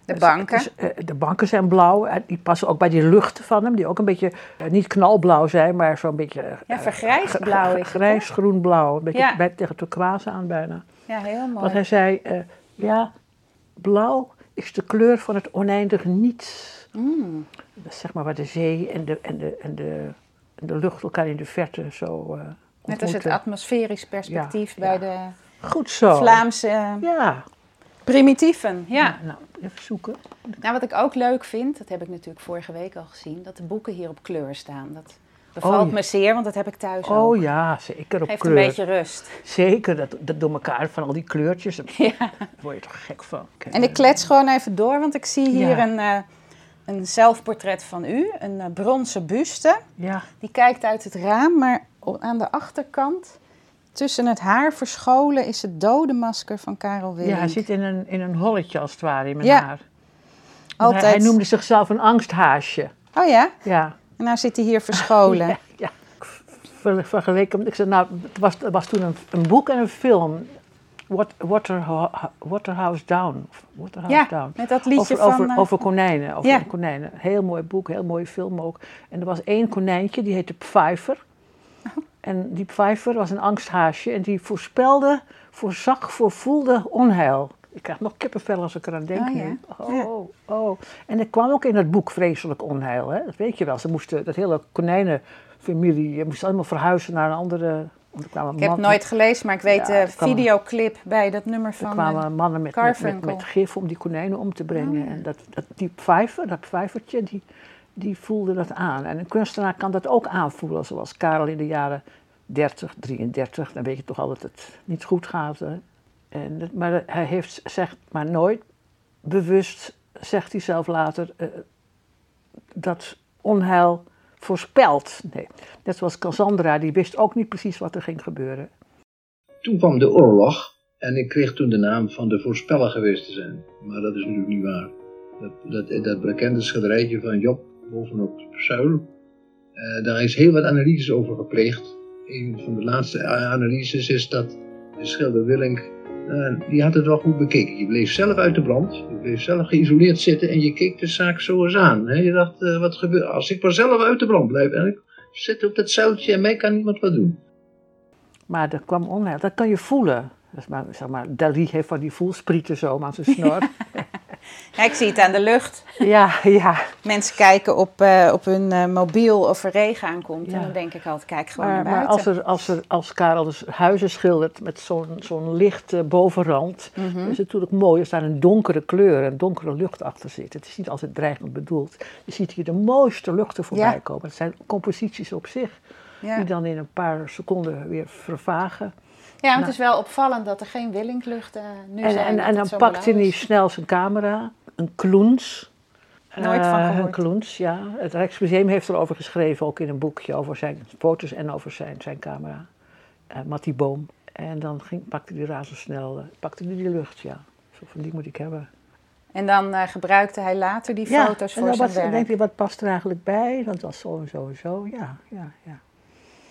de 0.06 0.14
Dus- 0.14 0.22
banken. 0.22 0.58
dus, 0.58 0.76
eh, 0.76 0.90
de 1.06 1.14
banken 1.14 1.48
zijn 1.48 1.68
blauw. 1.68 2.06
En 2.06 2.24
die 2.28 2.38
passen 2.38 2.68
ook 2.68 2.78
bij 2.80 2.90
die 2.90 3.04
lucht 3.04 3.40
van 3.40 3.64
hem, 3.64 3.76
die 3.76 3.88
ook 3.88 4.00
een 4.00 4.06
beetje, 4.06 4.32
eh, 4.58 4.68
niet 4.70 4.88
knalblauw 4.88 5.48
zijn, 5.48 5.76
maar 5.76 5.98
zo'n 5.98 6.16
beetje... 6.16 6.42
eh, 6.42 6.58
Ja, 6.68 6.80
vergrijsd 6.80 7.40
blauw 7.40 7.76
is? 7.76 7.88
Grijs, 7.88 8.30
groen, 8.30 8.62
blauw. 8.62 8.98
Een 8.98 9.04
beetje 9.04 9.20
Ja. 9.20 9.36
bij, 9.36 9.50
tegen 9.50 9.76
turquoise 9.76 10.30
aan 10.30 10.48
bijna. 10.48 10.84
Ja, 11.06 11.20
heel 11.20 11.48
mooi. 11.48 11.60
Want 11.60 11.72
hij 11.74 11.84
zei, 11.84 12.20
eh, 12.24 12.38
ja, 12.76 13.12
blauw 13.74 14.32
is 14.54 14.74
de 14.74 14.84
kleur 14.84 15.18
van 15.18 15.36
het 15.36 15.52
oneindige 15.52 16.08
niets. 16.08 16.72
Mm. 16.92 17.46
Dat 17.74 17.92
is 17.94 18.00
zeg 18.00 18.14
maar 18.14 18.24
waar 18.24 18.36
de 18.36 18.46
zee 18.46 18.90
en 18.90 19.06
de, 19.06 19.20
en 19.22 19.38
de, 19.38 19.58
en 19.62 19.76
de, 19.76 20.08
en 20.56 20.68
de 20.68 20.76
lucht 20.76 21.04
elkaar 21.04 21.28
in 21.28 21.36
de 21.36 21.46
verte 21.46 21.86
zo 21.92 22.36
eh 22.36 22.42
Net 22.86 23.02
als 23.02 23.12
het 23.14 23.26
atmosferisch 23.26 24.08
perspectief 24.08 24.76
Ja, 24.76 24.80
bij 24.80 25.00
de 25.00 25.16
Goed 25.68 25.90
zo. 25.90 26.16
Vlaamse 26.16 26.68
eh, 26.68 26.92
Ja. 27.02 27.44
Primitieven. 28.04 28.86
Ja. 28.90 29.18
Nou, 29.24 29.38
even 29.62 29.84
zoeken. 29.84 30.16
Nou, 30.62 30.74
wat 30.74 30.84
ik 30.84 30.94
ook 30.94 31.16
leuk 31.16 31.44
vind, 31.44 31.78
dat 31.78 31.90
heb 31.90 32.02
ik 32.02 32.08
natuurlijk 32.10 32.40
vorige 32.40 32.72
week 32.72 32.96
al 32.96 33.06
gezien, 33.10 33.44
dat 33.44 33.58
de 33.58 33.64
boeken 33.64 33.94
hier 33.94 34.10
op 34.10 34.20
kleur 34.22 34.56
staan. 34.56 34.90
Dat 34.94 35.14
bevalt 35.54 35.82
Oh, 35.82 35.88
ja. 35.88 35.94
me 35.94 36.02
zeer, 36.02 36.34
want 36.34 36.46
dat 36.46 36.54
heb 36.56 36.68
ik 36.68 36.76
thuis 36.76 37.08
ook. 37.08 37.18
Oh 37.18 37.42
ja, 37.42 37.78
zeker 37.82 38.22
op 38.22 38.28
Geeft 38.28 38.42
kleur. 38.42 38.58
een 38.58 38.66
beetje 38.68 38.84
rust. 38.84 39.30
Zeker, 39.44 39.96
dat, 39.96 40.16
dat 40.20 40.40
door 40.40 40.54
elkaar 40.54 40.90
van 40.90 41.04
al 41.04 41.14
die 41.14 41.24
kleurtjes. 41.24 41.76
Daar 41.82 41.86
Ja. 41.98 42.30
word 42.62 42.76
je 42.76 42.82
toch 42.82 43.06
gek 43.06 43.24
van. 43.24 43.46
En 43.72 43.84
ik 43.84 43.94
klets 43.94 44.24
gewoon 44.24 44.50
even 44.50 44.76
door, 44.76 45.00
want 45.00 45.16
ik 45.16 45.26
zie 45.26 45.50
hier 45.50 45.78
Ja. 45.78 45.88
een, 45.88 46.00
eh, 46.00 46.18
een 46.96 47.06
zelfportret 47.08 47.84
van 47.84 48.06
u, 48.06 48.32
een 48.40 48.60
eh, 48.60 48.66
bronzen 48.74 49.26
buste. 49.26 49.78
Ja, 49.96 50.24
Die 50.40 50.52
kijkt 50.52 50.84
uit 50.84 51.04
het 51.04 51.16
raam, 51.16 51.58
maar 51.58 51.86
aan 52.20 52.38
de 52.38 52.52
achterkant, 52.52 53.40
tussen 53.94 54.26
het 54.26 54.40
haar 54.40 54.74
verscholen, 54.74 55.46
is 55.46 55.62
het 55.62 55.82
dodenmasker 55.82 56.58
van 56.58 56.78
Karel 56.78 57.16
Willink. 57.16 57.34
ja 57.34 57.40
hij 57.40 57.48
zit 57.48 57.70
in 57.70 57.82
een, 57.82 58.08
in 58.08 58.22
een 58.22 58.36
holletje 58.36 58.80
als 58.80 58.92
het 58.92 59.02
ware 59.02 59.30
in 59.30 59.36
mijn 59.38 59.48
Ja. 59.48 59.62
haar. 59.64 59.80
Want 60.78 60.92
Hij, 60.94 61.02
Altijd. 61.02 61.04
hij 61.16 61.18
noemde 61.32 61.44
zichzelf 61.44 61.90
een 61.90 62.00
angsthaasje. 62.00 62.90
Oh 63.16 63.28
ja? 63.28 63.50
Ja. 63.64 63.96
En 64.18 64.26
nou 64.26 64.38
zit 64.38 64.56
hij 64.56 64.66
hier 64.66 64.82
verscholen. 64.82 65.48
Ja, 65.58 65.58
ja. 65.78 65.92
Ik 67.36 67.58
met- 67.58 67.68
ik 67.68 67.76
zei, 67.76 67.90
nou, 67.90 68.08
het 68.22 68.40
was, 68.40 68.58
het 68.60 68.74
was 68.74 68.86
toen 68.88 69.02
een, 69.02 69.16
een 69.30 69.48
boek 69.48 69.70
en 69.70 69.78
een 69.78 69.88
film. 69.88 70.48
Waterho- 71.38 72.10
Waterhouse 72.38 73.04
Down. 73.06 73.48
Waterhouse 73.74 74.16
Ja, 74.18 74.26
Down. 74.30 74.52
met 74.56 74.70
dat 74.70 74.86
liedje 74.86 75.14
over, 75.14 75.18
van... 75.18 75.34
over, 75.34 75.50
eh, 75.50 75.58
over 75.60 75.78
konijnen. 75.78 76.36
Over 76.36 76.50
Ja. 76.50 76.60
konijnen. 76.68 77.12
Heel 77.14 77.44
mooi 77.44 77.62
boek, 77.62 77.88
heel 77.88 78.04
mooie 78.04 78.28
film 78.28 78.62
ook. 78.62 78.80
En 79.10 79.20
er 79.20 79.26
was 79.26 79.44
één 79.44 79.70
konijntje, 79.70 80.24
die 80.24 80.34
heette 80.34 80.54
Pfeiffer. 80.54 81.24
Oh. 81.86 82.04
En 82.24 82.54
die 82.54 82.66
Pfeiffer 82.66 83.14
was 83.14 83.30
een 83.30 83.40
angsthaasje 83.40 84.12
en 84.12 84.22
die 84.22 84.42
voorspelde, 84.42 85.22
voorzag, 85.52 86.12
voorvoelde 86.12 86.84
onheil. 86.90 87.52
Ik 87.72 87.82
krijg 87.82 88.00
nog 88.00 88.14
kippenvel 88.18 88.62
als 88.62 88.76
ik 88.76 88.88
eraan 88.88 89.06
denk 89.06 89.30
Oh, 89.30 89.36
ja. 89.36 89.44
nu. 89.44 89.60
Oh, 89.78 90.30
oh. 90.46 90.80
En 91.06 91.20
er 91.20 91.28
kwam 91.28 91.52
ook 91.52 91.66
in 91.66 91.76
het 91.76 91.92
boek 91.92 92.12
vreselijk 92.12 92.64
onheil. 92.64 93.10
Hè? 93.10 93.26
Dat 93.26 93.36
weet 93.36 93.58
je 93.58 93.66
wel. 93.66 93.78
Ze 93.78 93.88
moesten, 93.88 94.26
dat 94.26 94.36
hele 94.36 94.62
konijnenfamilie 94.72 96.16
je 96.16 96.26
moest 96.26 96.44
allemaal 96.44 96.64
verhuizen 96.64 97.14
naar 97.14 97.30
een 97.30 97.38
andere... 97.38 97.88
want 98.12 98.24
Er 98.24 98.30
kwamen 98.30 98.54
Ik 98.54 98.60
heb 98.60 98.72
het 98.72 98.80
nooit 98.80 99.06
gelezen, 99.06 99.46
maar 99.46 99.56
ik 99.56 99.62
weet 99.62 99.88
Ja, 99.88 100.06
de 100.06 100.12
videoclip 100.12 100.98
bij 101.04 101.30
dat 101.30 101.46
nummer 101.46 101.72
er 101.72 101.78
van... 101.78 101.88
eh, 101.88 101.94
kwamen 101.94 102.36
mannen 102.36 102.62
met, 102.62 102.76
met, 102.76 102.86
met, 102.86 102.96
Garfunkel. 102.98 103.32
met 103.32 103.44
gif 103.44 103.78
om 103.78 103.88
die 103.88 103.98
konijnen 103.98 104.40
om 104.40 104.54
te 104.54 104.64
brengen. 104.64 105.02
Oh, 105.02 105.08
ja. 105.08 105.14
En 105.14 105.24
dat, 105.24 105.38
dat, 105.50 105.66
die 105.76 105.92
pfeifer, 105.96 106.48
dat 106.48 106.60
pfeifertje, 106.60 107.24
die, 107.24 107.42
die 107.94 108.18
voelde 108.18 108.54
dat 108.54 108.72
aan. 108.72 109.06
En 109.06 109.20
een 109.20 109.28
kunstenaar 109.28 109.76
kan 109.76 109.92
dat 109.92 110.08
ook 110.08 110.28
aanvoelen, 110.28 110.86
zoals 110.86 111.18
Karel 111.18 111.48
in 111.48 111.58
de 111.58 111.68
jaren 111.68 112.04
30, 112.46 112.94
33. 113.00 113.72
Dan 113.72 113.84
weet 113.84 113.98
je 113.98 114.04
toch 114.04 114.20
al 114.20 114.28
dat 114.28 114.42
het 114.42 114.80
niet 114.86 115.04
goed 115.04 115.28
gaat. 115.28 115.60
Hè? 115.60 115.78
En, 116.30 116.70
maar 116.74 117.04
hij 117.06 117.26
heeft, 117.26 117.62
zegt 117.64 117.98
maar 118.12 118.32
nooit 118.32 118.64
bewust, 119.22 119.98
zegt 120.22 120.52
hij 120.52 120.62
zelf 120.62 120.88
later, 120.88 121.34
eh, 121.36 121.48
dat 122.74 123.18
onheil 123.42 124.04
voorspelt. 124.36 125.22
Nee. 125.34 125.48
Net 125.84 125.98
zoals 125.98 126.18
Cassandra, 126.18 126.78
die 126.78 126.92
wist 126.92 127.18
ook 127.18 127.36
niet 127.36 127.50
precies 127.50 127.78
wat 127.78 127.96
er 127.96 128.02
ging 128.02 128.24
gebeuren. 128.24 128.70
Toen 129.62 129.78
kwam 129.78 130.00
de 130.00 130.12
oorlog 130.12 130.76
en 130.98 131.16
ik 131.16 131.30
kreeg 131.30 131.54
toen 131.54 131.70
de 131.70 131.78
naam 131.78 132.10
van 132.10 132.30
de 132.30 132.40
voorspeller 132.40 132.90
geweest 132.90 133.26
te 133.26 133.32
zijn. 133.32 133.64
Maar 133.82 134.02
dat 134.02 134.16
is 134.16 134.22
natuurlijk 134.22 134.48
niet 134.48 134.64
waar. 134.64 134.90
Dat, 135.40 135.88
dat, 135.90 136.04
dat 136.04 136.22
bekende 136.22 136.62
schilderijtje 136.62 137.22
van 137.22 137.40
Job 137.40 137.73
bovenop 137.94 138.42
Zuil. 138.52 139.12
Uh, 139.74 140.04
daar 140.04 140.24
is 140.24 140.36
heel 140.36 140.52
wat 140.52 140.64
analyses 140.64 141.12
over 141.12 141.36
gepleegd. 141.36 141.98
Een 142.26 142.62
van 142.64 142.76
de 142.76 142.84
laatste 142.84 143.26
analyses 143.26 144.10
is 144.10 144.30
dat 144.30 144.58
de 144.98 145.06
schilder 145.06 145.46
Willink, 145.46 145.92
uh, 146.30 146.70
die 146.70 146.84
had 146.84 146.94
het 146.94 147.06
wel 147.06 147.18
goed 147.18 147.38
bekeken. 147.38 147.78
Je 147.78 147.88
bleef 147.88 148.12
zelf 148.12 148.38
uit 148.38 148.56
de 148.56 148.62
brand, 148.62 148.96
je 148.96 149.18
bleef 149.22 149.42
zelf 149.42 149.68
geïsoleerd 149.68 150.20
zitten 150.20 150.50
en 150.50 150.60
je 150.60 150.74
keek 150.74 151.00
de 151.00 151.08
zaak 151.08 151.40
zo 151.40 151.64
eens 151.64 151.76
aan. 151.76 152.08
Hè? 152.08 152.16
Je 152.16 152.32
dacht, 152.32 152.62
uh, 152.62 152.80
wat 152.80 152.96
gebeurt 152.96 153.26
als 153.26 153.52
ik 153.52 153.64
maar 153.64 153.72
zelf 153.72 154.02
uit 154.02 154.20
de 154.20 154.26
brand 154.26 154.48
blijf 154.48 154.72
en 154.72 154.88
ik 154.88 155.00
zit 155.32 155.64
op 155.64 155.76
dat 155.76 155.90
zuiltje 155.90 156.34
en 156.34 156.42
mij 156.42 156.56
kan 156.56 156.76
niemand 156.76 157.00
wat 157.00 157.14
doen. 157.14 157.40
Maar 158.48 158.70
dat 158.70 158.86
kwam 158.86 159.08
onheil, 159.08 159.40
dat 159.40 159.54
kan 159.54 159.70
je 159.70 159.78
voelen. 159.78 160.32
Dus 160.56 160.68
maar, 160.68 160.86
zeg 160.92 161.08
maar, 161.08 161.26
Dali 161.30 161.68
heeft 161.72 161.88
van 161.88 162.00
die 162.00 162.12
voelsprieten 162.12 162.78
zo 162.78 163.00
aan 163.00 163.14
zijn 163.14 163.28
snor. 163.28 163.60
Ja, 163.60 163.70
ik 164.86 164.94
zie 164.94 165.08
het 165.08 165.20
aan 165.20 165.32
de 165.32 165.42
lucht. 165.42 165.84
Ja, 165.98 166.32
ja. 166.44 166.82
Mensen 167.04 167.36
kijken 167.36 167.78
op, 167.78 168.02
uh, 168.02 168.30
op 168.34 168.46
hun 168.46 168.72
uh, 168.72 168.86
mobiel 168.86 169.40
of 169.40 169.64
er 169.64 169.72
regen 169.72 170.08
aankomt. 170.08 170.52
Ja. 170.52 170.54
En 170.54 170.62
dan 170.62 170.72
denk 170.72 170.94
ik 170.94 171.06
altijd, 171.06 171.26
kijk 171.26 171.50
gewoon 171.50 171.70
maar, 171.70 171.84
naar 171.84 171.94
buiten. 171.94 172.16
Maar 172.16 172.16
als, 172.16 172.38
er, 172.38 172.44
als, 172.44 172.68
er, 172.68 172.84
als 172.88 173.14
Karel 173.14 173.44
dus 173.44 173.64
huizen 173.70 174.10
schildert 174.10 174.62
met 174.62 174.80
zo'n 174.80 175.08
zo'n 175.20 175.56
lichte 175.56 175.98
uh, 175.98 176.04
bovenrand... 176.04 176.92
Mm 176.96 177.12
-hmm. 177.12 177.30
is 177.30 177.38
het 177.38 177.38
natuurlijk 177.38 177.72
mooi 177.72 178.00
als 178.00 178.10
daar 178.10 178.24
een 178.24 178.40
donkere 178.40 178.82
kleur, 178.82 179.24
een 179.24 179.38
donkere 179.38 179.74
lucht 179.74 180.02
achter 180.02 180.30
zit. 180.30 180.54
Het 180.54 180.66
is 180.66 180.78
niet 180.78 180.90
altijd 180.90 181.16
dreigend 181.16 181.54
bedoeld. 181.54 181.96
Je 182.26 182.32
ziet 182.32 182.52
hier 182.52 182.66
de 182.66 182.72
mooiste 182.72 183.34
luchten 183.34 183.64
voorbij 183.64 183.94
ja. 183.94 184.00
komen. 184.04 184.26
Het 184.26 184.36
zijn 184.36 184.56
composities 184.66 185.34
op 185.34 185.48
zich. 185.48 185.80
Ja. 186.20 186.36
Die 186.36 186.46
dan 186.46 186.66
in 186.66 186.78
een 186.78 186.94
paar 186.94 187.30
seconden 187.30 187.90
weer 187.90 188.08
vervagen. 188.08 188.94
Ja, 189.44 189.50
want 189.50 189.66
nou. 189.66 189.72
het 189.72 189.82
is 189.82 189.90
wel 189.90 189.98
opvallend 189.98 190.46
dat 190.46 190.62
er 190.62 190.68
geen 190.68 190.92
willinkluchten 190.92 191.62
nu 191.88 192.02
en, 192.02 192.12
zijn. 192.12 192.26
En, 192.26 192.40
en 192.40 192.56
dan 192.56 192.70
pakt 192.78 193.06
hij 193.06 193.32
snel 193.32 193.70
zijn 193.70 193.86
camera, 193.86 194.52
een 194.76 194.92
kloens. 194.96 195.72
Nooit 196.36 196.66
van 196.66 196.80
gehoord. 196.80 196.98
Uh, 196.98 197.06
een 197.06 197.12
kloens, 197.12 197.58
ja. 197.58 197.80
Het 197.98 198.14
Rijksmuseum 198.14 198.68
heeft 198.68 198.90
erover 198.90 199.16
geschreven, 199.16 199.66
ook 199.66 199.80
in 199.80 199.90
een 199.90 199.98
boekje, 199.98 200.36
over 200.36 200.56
zijn 200.56 200.88
foto's 200.98 201.34
en 201.34 201.52
over 201.52 201.72
zijn, 201.72 201.96
zijn 202.00 202.20
camera. 202.20 202.66
Uh, 203.32 203.42
Mattie 203.46 203.74
Boom. 203.74 204.08
En 204.32 204.60
dan 204.60 204.82
ging, 204.82 205.08
pakte 205.08 205.34
hij 205.34 205.46
razendsnel, 205.46 206.18
uh, 206.18 206.24
pakte 206.40 206.64
hij 206.64 206.76
die 206.76 206.90
lucht, 206.90 207.20
ja. 207.20 207.38
Zo 207.72 207.86
van, 207.86 208.02
die 208.02 208.14
moet 208.14 208.26
ik 208.26 208.36
hebben. 208.36 208.70
En 209.32 209.46
dan 209.46 209.68
uh, 209.68 209.82
gebruikte 209.88 210.42
hij 210.42 210.56
later 210.56 210.96
die 210.96 211.10
ja, 211.10 211.26
foto's 211.26 211.56
en 211.56 211.60
voor 211.62 211.68
dan 211.68 211.76
zijn 211.76 211.88
wat, 211.88 211.96
werk. 211.96 212.08
Dan 212.08 212.16
denk 212.16 212.28
je, 212.28 212.38
wat 212.38 212.56
past 212.56 212.82
er 212.82 212.88
eigenlijk 212.88 213.24
bij? 213.24 213.64
Dat 213.66 213.82
was 213.82 214.00
zo 214.00 214.20
en 214.20 214.28
zo 214.28 214.48
en 214.48 214.58
zo, 214.58 214.88
ja, 214.92 215.18
ja, 215.30 215.52
ja. 215.64 215.80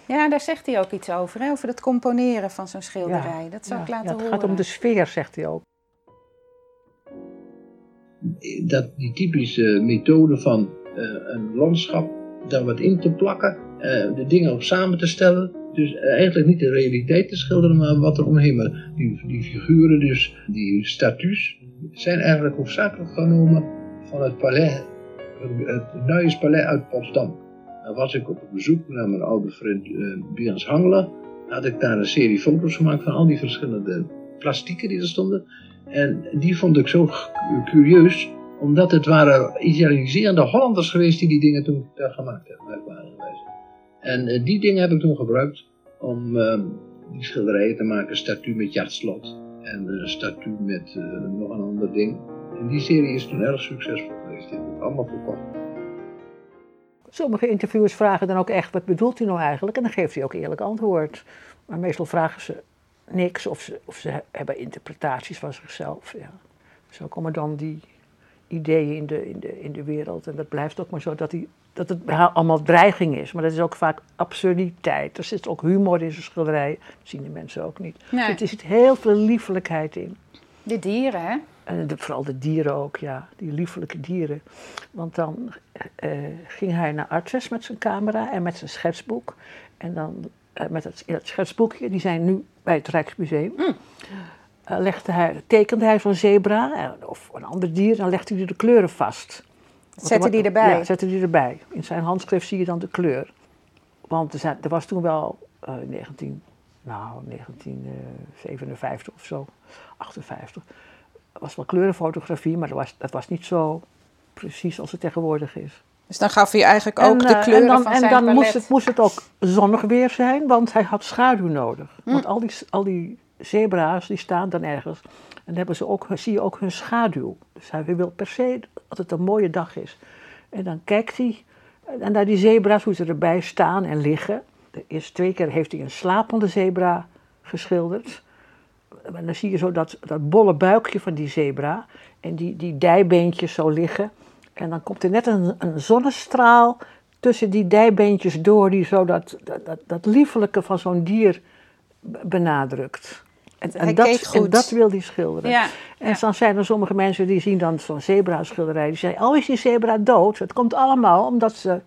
Ja, 0.09 0.29
daar 0.29 0.41
zegt 0.41 0.67
hij 0.67 0.79
ook 0.79 0.91
iets 0.91 1.11
over, 1.11 1.41
hè? 1.41 1.51
over 1.51 1.69
het 1.69 1.81
componeren 1.81 2.51
van 2.51 2.69
zo'n 2.69 2.83
schilderij. 2.83 3.45
Ja, 3.45 3.51
dat 3.51 3.67
zou 3.67 3.79
ja, 3.79 3.85
ik 3.85 3.91
laten 3.91 4.07
ja, 4.07 4.13
het 4.13 4.23
horen. 4.23 4.41
gaat 4.41 4.51
om 4.51 4.57
de 4.57 4.63
sfeer, 4.63 5.07
zegt 5.07 5.37
hij 5.37 5.47
ook. 5.47 5.63
Dat 8.67 8.97
die 8.97 9.13
typische 9.13 9.81
methode 9.83 10.39
van 10.39 10.71
uh, 10.97 11.03
een 11.27 11.55
landschap 11.55 12.11
daar 12.49 12.65
wat 12.65 12.81
in 12.81 13.01
te 13.01 13.13
plakken, 13.13 13.57
uh, 13.77 13.83
de 14.15 14.25
dingen 14.29 14.53
op 14.53 14.63
samen 14.63 14.99
te 14.99 15.07
stellen. 15.07 15.53
Dus 15.73 15.93
uh, 15.93 16.13
eigenlijk 16.13 16.47
niet 16.47 16.59
de 16.59 16.71
realiteit 16.71 17.29
te 17.29 17.37
schilderen, 17.37 17.77
maar 17.77 17.99
wat 17.99 18.19
er 18.19 18.27
omheen. 18.27 18.57
Maar 18.57 18.93
die, 18.97 19.27
die 19.27 19.43
figuren, 19.43 20.01
dus 20.01 20.37
die 20.47 20.87
statues, 20.87 21.59
zijn 21.91 22.19
eigenlijk 22.19 22.57
hoofdzakelijk 22.57 23.11
genomen 23.11 23.65
van 24.05 24.23
het 24.23 24.39
palais, 24.39 24.83
het 25.65 26.07
Nuyes 26.07 26.39
Palais 26.39 26.65
uit 26.65 26.89
Potsdam. 26.89 27.42
Dan 27.85 27.95
was 27.95 28.15
ik 28.15 28.29
op 28.29 28.43
bezoek 28.53 28.89
naar 28.89 29.09
mijn 29.09 29.23
oude 29.23 29.51
vriend 29.51 29.87
uh, 29.87 30.23
Björns 30.35 30.67
Hangler. 30.67 31.09
Had 31.49 31.65
ik 31.65 31.81
daar 31.81 31.99
een 31.99 32.07
serie 32.07 32.39
foto's 32.39 32.77
gemaakt 32.77 33.03
van 33.03 33.13
al 33.13 33.27
die 33.27 33.39
verschillende 33.39 34.05
plastieken 34.39 34.89
die 34.89 35.01
er 35.01 35.07
stonden. 35.07 35.45
En 35.87 36.25
die 36.33 36.57
vond 36.57 36.77
ik 36.77 36.89
zo 36.89 37.09
curieus, 37.65 38.31
omdat 38.61 38.91
het 38.91 39.07
waren 39.07 39.67
idealiserende 39.67 40.41
Hollanders 40.41 40.91
geweest 40.91 41.19
die 41.19 41.29
die 41.29 41.41
dingen 41.41 41.65
toen 41.65 41.87
gemaakt 41.95 42.49
hebben. 42.49 42.63
En 44.01 44.29
uh, 44.29 44.45
die 44.45 44.61
dingen 44.61 44.81
heb 44.81 44.91
ik 44.91 45.01
toen 45.01 45.17
gebruikt 45.17 45.65
om 46.01 46.37
uh, 46.37 46.61
die 47.13 47.25
schilderijen 47.25 47.77
te 47.77 47.83
maken, 47.83 48.11
een 48.11 48.17
statuue 48.17 48.57
met 48.57 48.73
jachtslot 48.73 49.41
en 49.63 49.87
een 49.87 50.09
statuue 50.09 50.61
met 50.61 50.95
uh, 50.99 51.05
nog 51.39 51.51
een 51.51 51.61
ander 51.61 51.93
ding. 51.93 52.21
En 52.61 52.69
die 52.69 52.81
serie 52.81 53.15
is 53.15 53.27
toen 53.27 53.41
erg 53.41 53.61
succesvol 53.61 54.15
geweest, 54.25 54.49
die 54.49 54.59
heb 54.59 54.67
ik 54.77 54.83
allemaal 54.83 55.07
verkocht. 55.07 55.72
Sommige 57.15 57.49
interviewers 57.49 57.95
vragen 57.95 58.27
dan 58.27 58.37
ook 58.37 58.51
echt, 58.51 58.73
wat 58.73 58.85
bedoelt 58.85 59.21
u 59.21 59.25
nou 59.25 59.41
eigenlijk? 59.41 59.77
En 59.77 59.83
dan 59.83 59.93
geeft 59.93 60.15
hij 60.15 60.25
ook 60.25 60.33
eerlijk 60.33 60.61
antwoord. 60.61 61.25
Maar 61.67 61.79
meestal 61.79 62.07
vragen 62.07 62.41
ze 62.41 62.63
niks 63.11 63.47
of 63.47 63.61
ze, 63.61 63.81
of 63.85 63.97
ze 63.97 64.23
hebben 64.31 64.59
interpretaties 64.59 65.39
van 65.39 65.53
zichzelf. 65.53 66.13
Ja. 66.19 66.31
Zo 66.91 67.07
komen 67.07 67.33
dan 67.33 67.57
die 67.57 67.81
ideeën 68.49 68.97
in 68.97 69.07
de, 69.07 69.29
in, 69.29 69.41
de, 69.41 69.61
in 69.61 69.73
de 69.73 69.83
wereld. 69.83 70.27
En 70.27 70.37
dat 70.37 70.49
blijft 70.49 70.81
ook 70.81 70.91
maar 70.91 71.01
zo 71.01 71.15
dat, 71.15 71.31
die, 71.31 71.49
dat 71.73 71.89
het 71.89 72.01
allemaal 72.07 72.63
dreiging 72.63 73.17
is. 73.17 73.33
Maar 73.33 73.43
dat 73.43 73.53
is 73.53 73.61
ook 73.61 73.77
vaak 73.77 74.01
absurditeit. 74.17 75.19
Er 75.19 75.25
zit 75.25 75.49
ook 75.49 75.61
humor 75.61 76.03
in 76.03 76.13
zijn 76.13 76.25
schilderijen. 76.25 76.79
Dat 76.79 76.97
zien 77.03 77.23
de 77.23 77.29
mensen 77.29 77.65
ook 77.65 77.79
niet. 77.79 77.97
Nee. 78.11 78.27
Dus 78.31 78.41
er 78.41 78.49
zit 78.49 78.63
heel 78.63 78.97
veel 78.97 79.17
liefelijkheid 79.17 79.97
in. 79.97 80.17
De 80.63 80.79
dieren, 80.79 81.21
hè? 81.21 81.37
En 81.65 81.87
de, 81.87 81.97
vooral 81.97 82.25
de 82.25 82.39
dieren 82.39 82.75
ook, 82.75 82.97
ja. 82.97 83.29
Die 83.37 83.53
liefelijke 83.53 84.01
dieren. 84.01 84.43
Want 84.91 85.15
dan 85.15 85.53
uh, 86.05 86.11
ging 86.47 86.73
hij 86.73 86.93
naar 86.93 87.07
Artes 87.07 87.49
met 87.49 87.65
zijn 87.65 87.79
camera 87.79 88.33
en 88.33 88.43
met 88.43 88.57
zijn 88.57 88.71
schetsboek. 88.71 89.37
En 89.77 89.95
dan 89.95 90.31
uh, 90.55 90.67
met 90.67 90.85
het, 90.85 91.03
het, 91.07 91.27
schetsboekje, 91.27 91.91
die 91.91 92.01
zijn 92.01 92.25
nu 92.25 92.45
bij 92.63 92.75
het 92.75 92.89
Rijksmuseum. 92.89 93.53
Mm. 93.57 93.77
Uh, 94.71 94.79
legde 94.79 95.13
hij, 95.13 95.43
tekende 95.47 95.85
hij 95.85 95.99
zo'n 95.99 96.15
zebra 96.15 96.97
of 97.05 97.31
een 97.35 97.45
ander 97.45 97.73
dier, 97.73 97.97
dan 97.97 98.09
legde 98.09 98.35
hij 98.35 98.45
de 98.45 98.55
kleuren 98.55 98.91
vast. 98.91 99.45
Zette 99.97 100.31
die 100.31 100.43
erbij? 100.43 100.71
Ja, 100.71 100.85
zette 100.85 101.07
die 101.07 101.23
erbij. 101.23 101.61
In 101.71 101.85
zijn 101.85 102.03
handschrift 102.03 102.47
zie 102.47 102.59
je 102.59 102.65
dan 102.65 102.79
de 102.79 102.89
kleur. 102.89 103.33
Want 104.01 104.33
er, 104.33 104.39
zijn, 104.39 104.59
er 104.63 104.69
was 104.69 104.87
toen 104.87 105.03
wel 105.03 105.39
19, 105.87 106.43
nou, 106.83 107.23
1957 107.25 109.15
of 109.15 109.25
zo, 109.25 109.47
58 109.97 110.63
was 111.41 111.55
wel 111.55 111.65
kleurenfotografie, 111.65 112.57
maar 112.57 112.69
dat 112.69 112.77
was, 112.77 112.95
dat 112.99 113.11
was 113.11 113.29
niet 113.29 113.45
zo 113.45 113.83
precies 114.35 114.81
als 114.81 114.91
het 114.91 115.01
tegenwoordig 115.01 115.57
is. 115.57 115.83
Dus 116.07 116.19
dan 116.19 116.31
gaf 116.31 116.53
hij 116.53 116.65
eigenlijk 116.65 116.99
ook 116.99 117.21
en, 117.21 117.27
de 117.27 117.39
kleuren 117.39 117.63
en 117.63 117.67
dan, 117.67 117.83
van 117.83 117.93
en 117.93 117.99
zijn 117.99 118.11
dan 118.11 118.21
palet. 118.21 118.35
moest 118.35 118.55
het, 118.55 118.69
moest 118.69 118.87
het 118.87 119.01
ook 119.01 119.23
zonnig 119.39 119.81
weer 119.81 120.11
zijn, 120.11 120.47
want 120.47 120.73
hij 120.73 120.83
had 120.83 121.05
schaduw 121.05 121.47
nodig. 121.47 122.01
Hm. 122.05 122.11
Want 122.13 122.27
al 122.27 122.41
die, 122.41 122.51
al 122.71 122.85
die 122.85 123.19
zebra's 123.39 124.07
die 124.07 124.17
staan 124.17 124.49
dan 124.49 124.63
ergens 124.63 125.01
en 125.35 125.43
dan 125.45 125.57
hebben 125.57 125.77
ze 125.77 125.89
ook, 125.89 126.07
zie 126.15 126.33
je 126.33 126.41
ook 126.41 126.59
hun 126.61 126.73
schaduw. 126.73 127.37
Dus 127.53 127.71
hij 127.71 127.85
wil 127.85 128.11
per 128.11 128.27
se 128.27 128.61
dat 128.89 128.99
het 128.99 129.13
een 129.13 129.23
mooie 129.23 129.51
dag 129.51 129.77
is. 129.77 129.99
En 130.49 130.65
dan 130.65 130.81
kijkt 130.85 131.17
hij 131.17 131.45
en 132.01 132.13
naar 132.13 132.25
die 132.25 132.37
zebra's, 132.37 132.85
hoe 132.85 132.95
ze 132.95 133.05
erbij 133.05 133.41
staan 133.41 133.85
en 133.85 134.01
liggen. 134.01 134.43
De 134.71 134.85
eerste 134.89 135.13
twee 135.13 135.33
keer 135.33 135.51
heeft 135.51 135.73
hij 135.73 135.81
een 135.81 135.91
slapende 135.91 136.47
zebra 136.47 137.07
geschilderd. 137.43 138.23
En 139.15 139.27
dan 139.27 139.35
zie 139.35 139.51
je 139.51 139.57
zo 139.57 139.73
dat, 139.73 139.97
dat 140.01 140.29
bolle 140.29 140.55
buikje 140.55 141.01
van 141.01 141.15
die 141.15 141.29
zebra 141.29 141.87
en 142.21 142.35
die, 142.35 142.57
die 142.57 142.79
dijbeentjes 142.79 143.53
zo 143.53 143.69
liggen. 143.69 144.11
En 144.53 144.71
dan 144.71 144.83
komt 144.83 145.05
er 145.05 145.11
net 145.11 145.27
een, 145.27 145.55
een 145.59 145.81
zonnestraal 145.81 146.79
tussen 147.21 147.51
die 147.51 147.67
dijbeentjes 147.67 148.43
door, 148.43 148.71
die 148.71 148.85
zo 148.85 149.05
dat, 149.05 149.37
dat, 149.45 149.67
dat, 149.67 149.79
dat 149.87 150.07
liefelijke 150.07 150.63
van 150.63 150.79
zo'n 150.79 151.05
dier 151.05 151.41
benadrukt. 152.01 153.25
En, 153.59 153.73
en, 153.73 153.95
dat, 153.95 154.31
en 154.33 154.51
dat 154.51 154.71
wil 154.71 154.91
hij 154.91 155.01
schilderen. 155.01 155.51
Ja, 155.51 155.67
en 155.99 156.09
ja. 156.09 156.17
dan 156.21 156.35
zijn 156.35 156.57
er 156.57 156.65
sommige 156.65 156.95
mensen 156.95 157.27
die 157.27 157.41
zien 157.41 157.59
dan 157.59 157.79
zo'n 157.79 158.01
zebra-schilderij. 158.01 158.89
Die 158.89 158.97
zeggen, 158.97 159.27
oh 159.27 159.37
is 159.37 159.47
die 159.47 159.57
zebra 159.57 159.99
dood? 159.99 160.39
Het 160.39 160.53
komt 160.53 160.75
allemaal 160.75 161.27
omdat 161.27 161.53
ze 161.53 161.81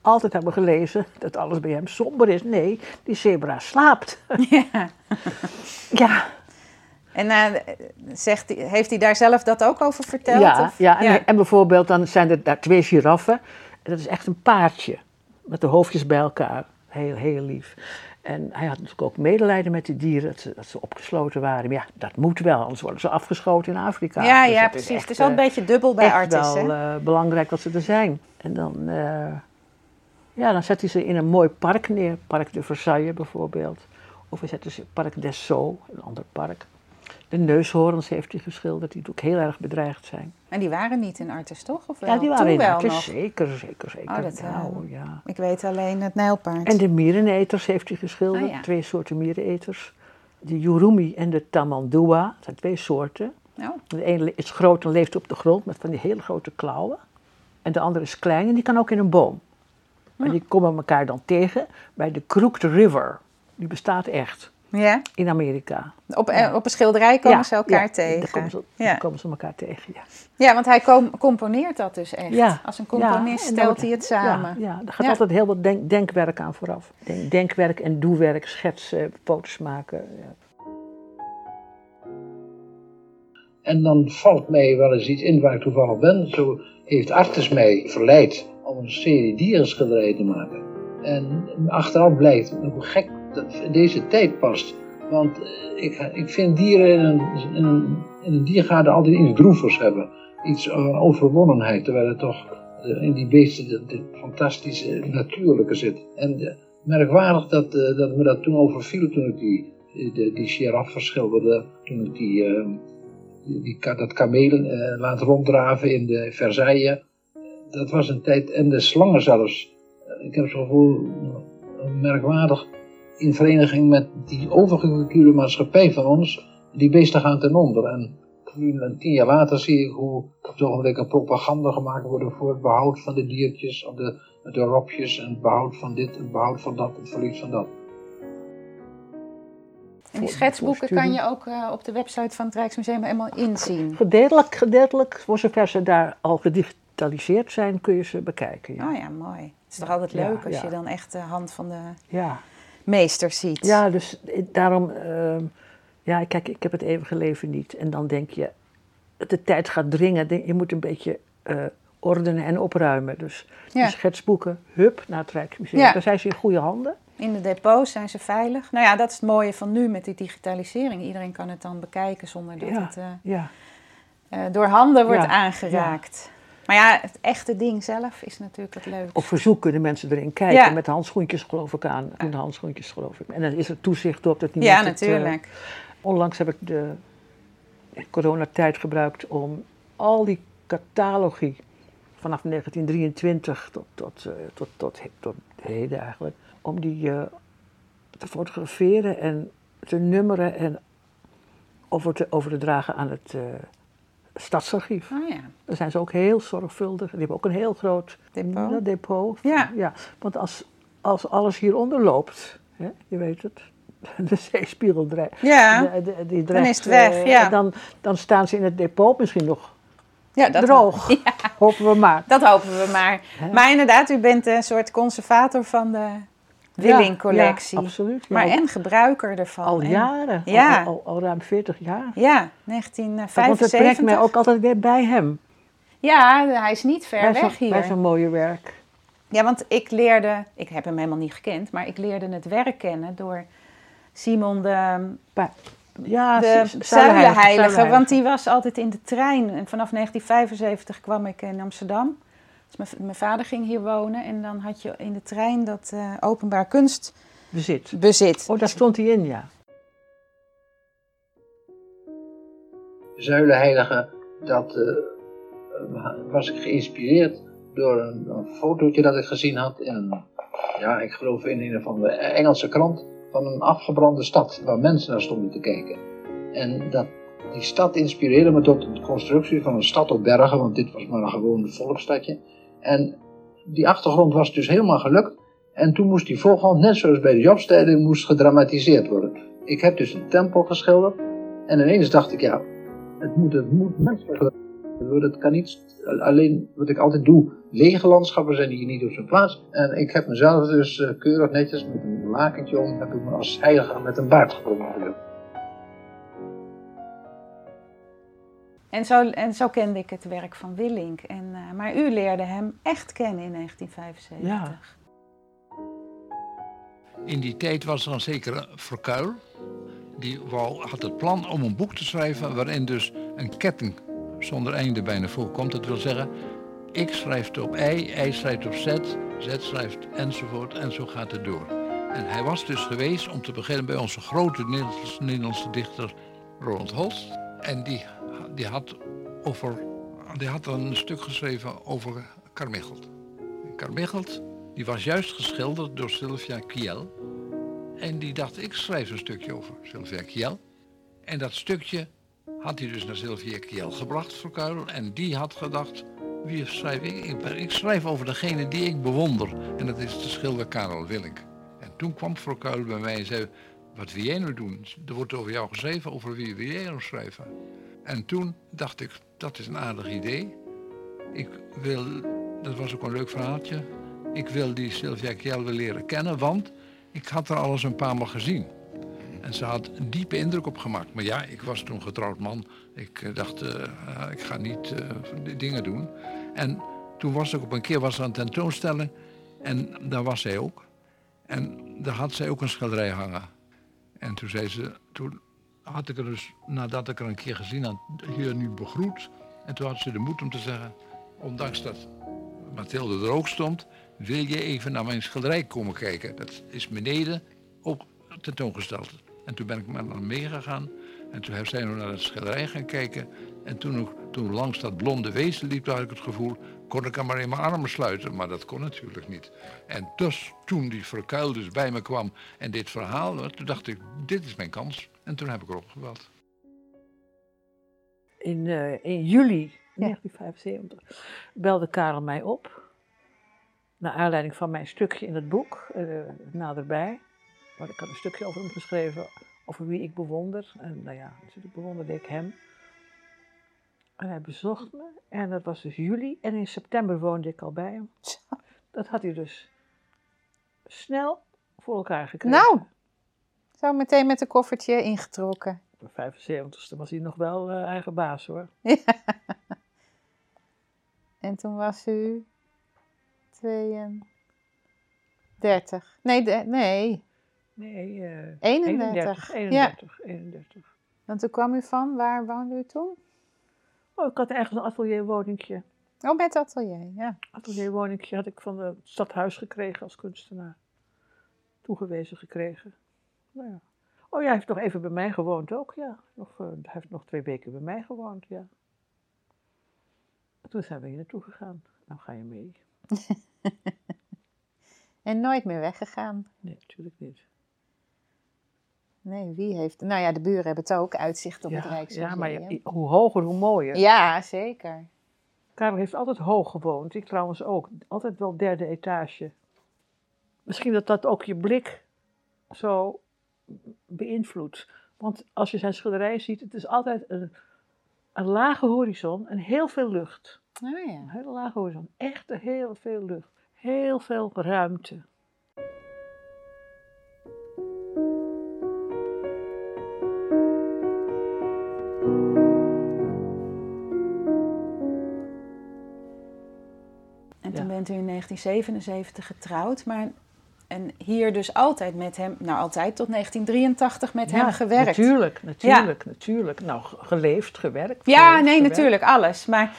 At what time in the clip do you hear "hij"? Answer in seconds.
8.48-8.66, 8.90-8.98, 18.52-18.66, 30.80-30.90, 34.40-34.48, 38.32-38.40, 47.88-47.96, 70.66-70.80, 73.80-73.90, 236.48-236.70, 258.96-259.06, 332.26-332.42, 352.78-352.88, 444.28-444.40, 449.22-449.32, 457.10-457.18, 484.46-484.54, 486.66-486.92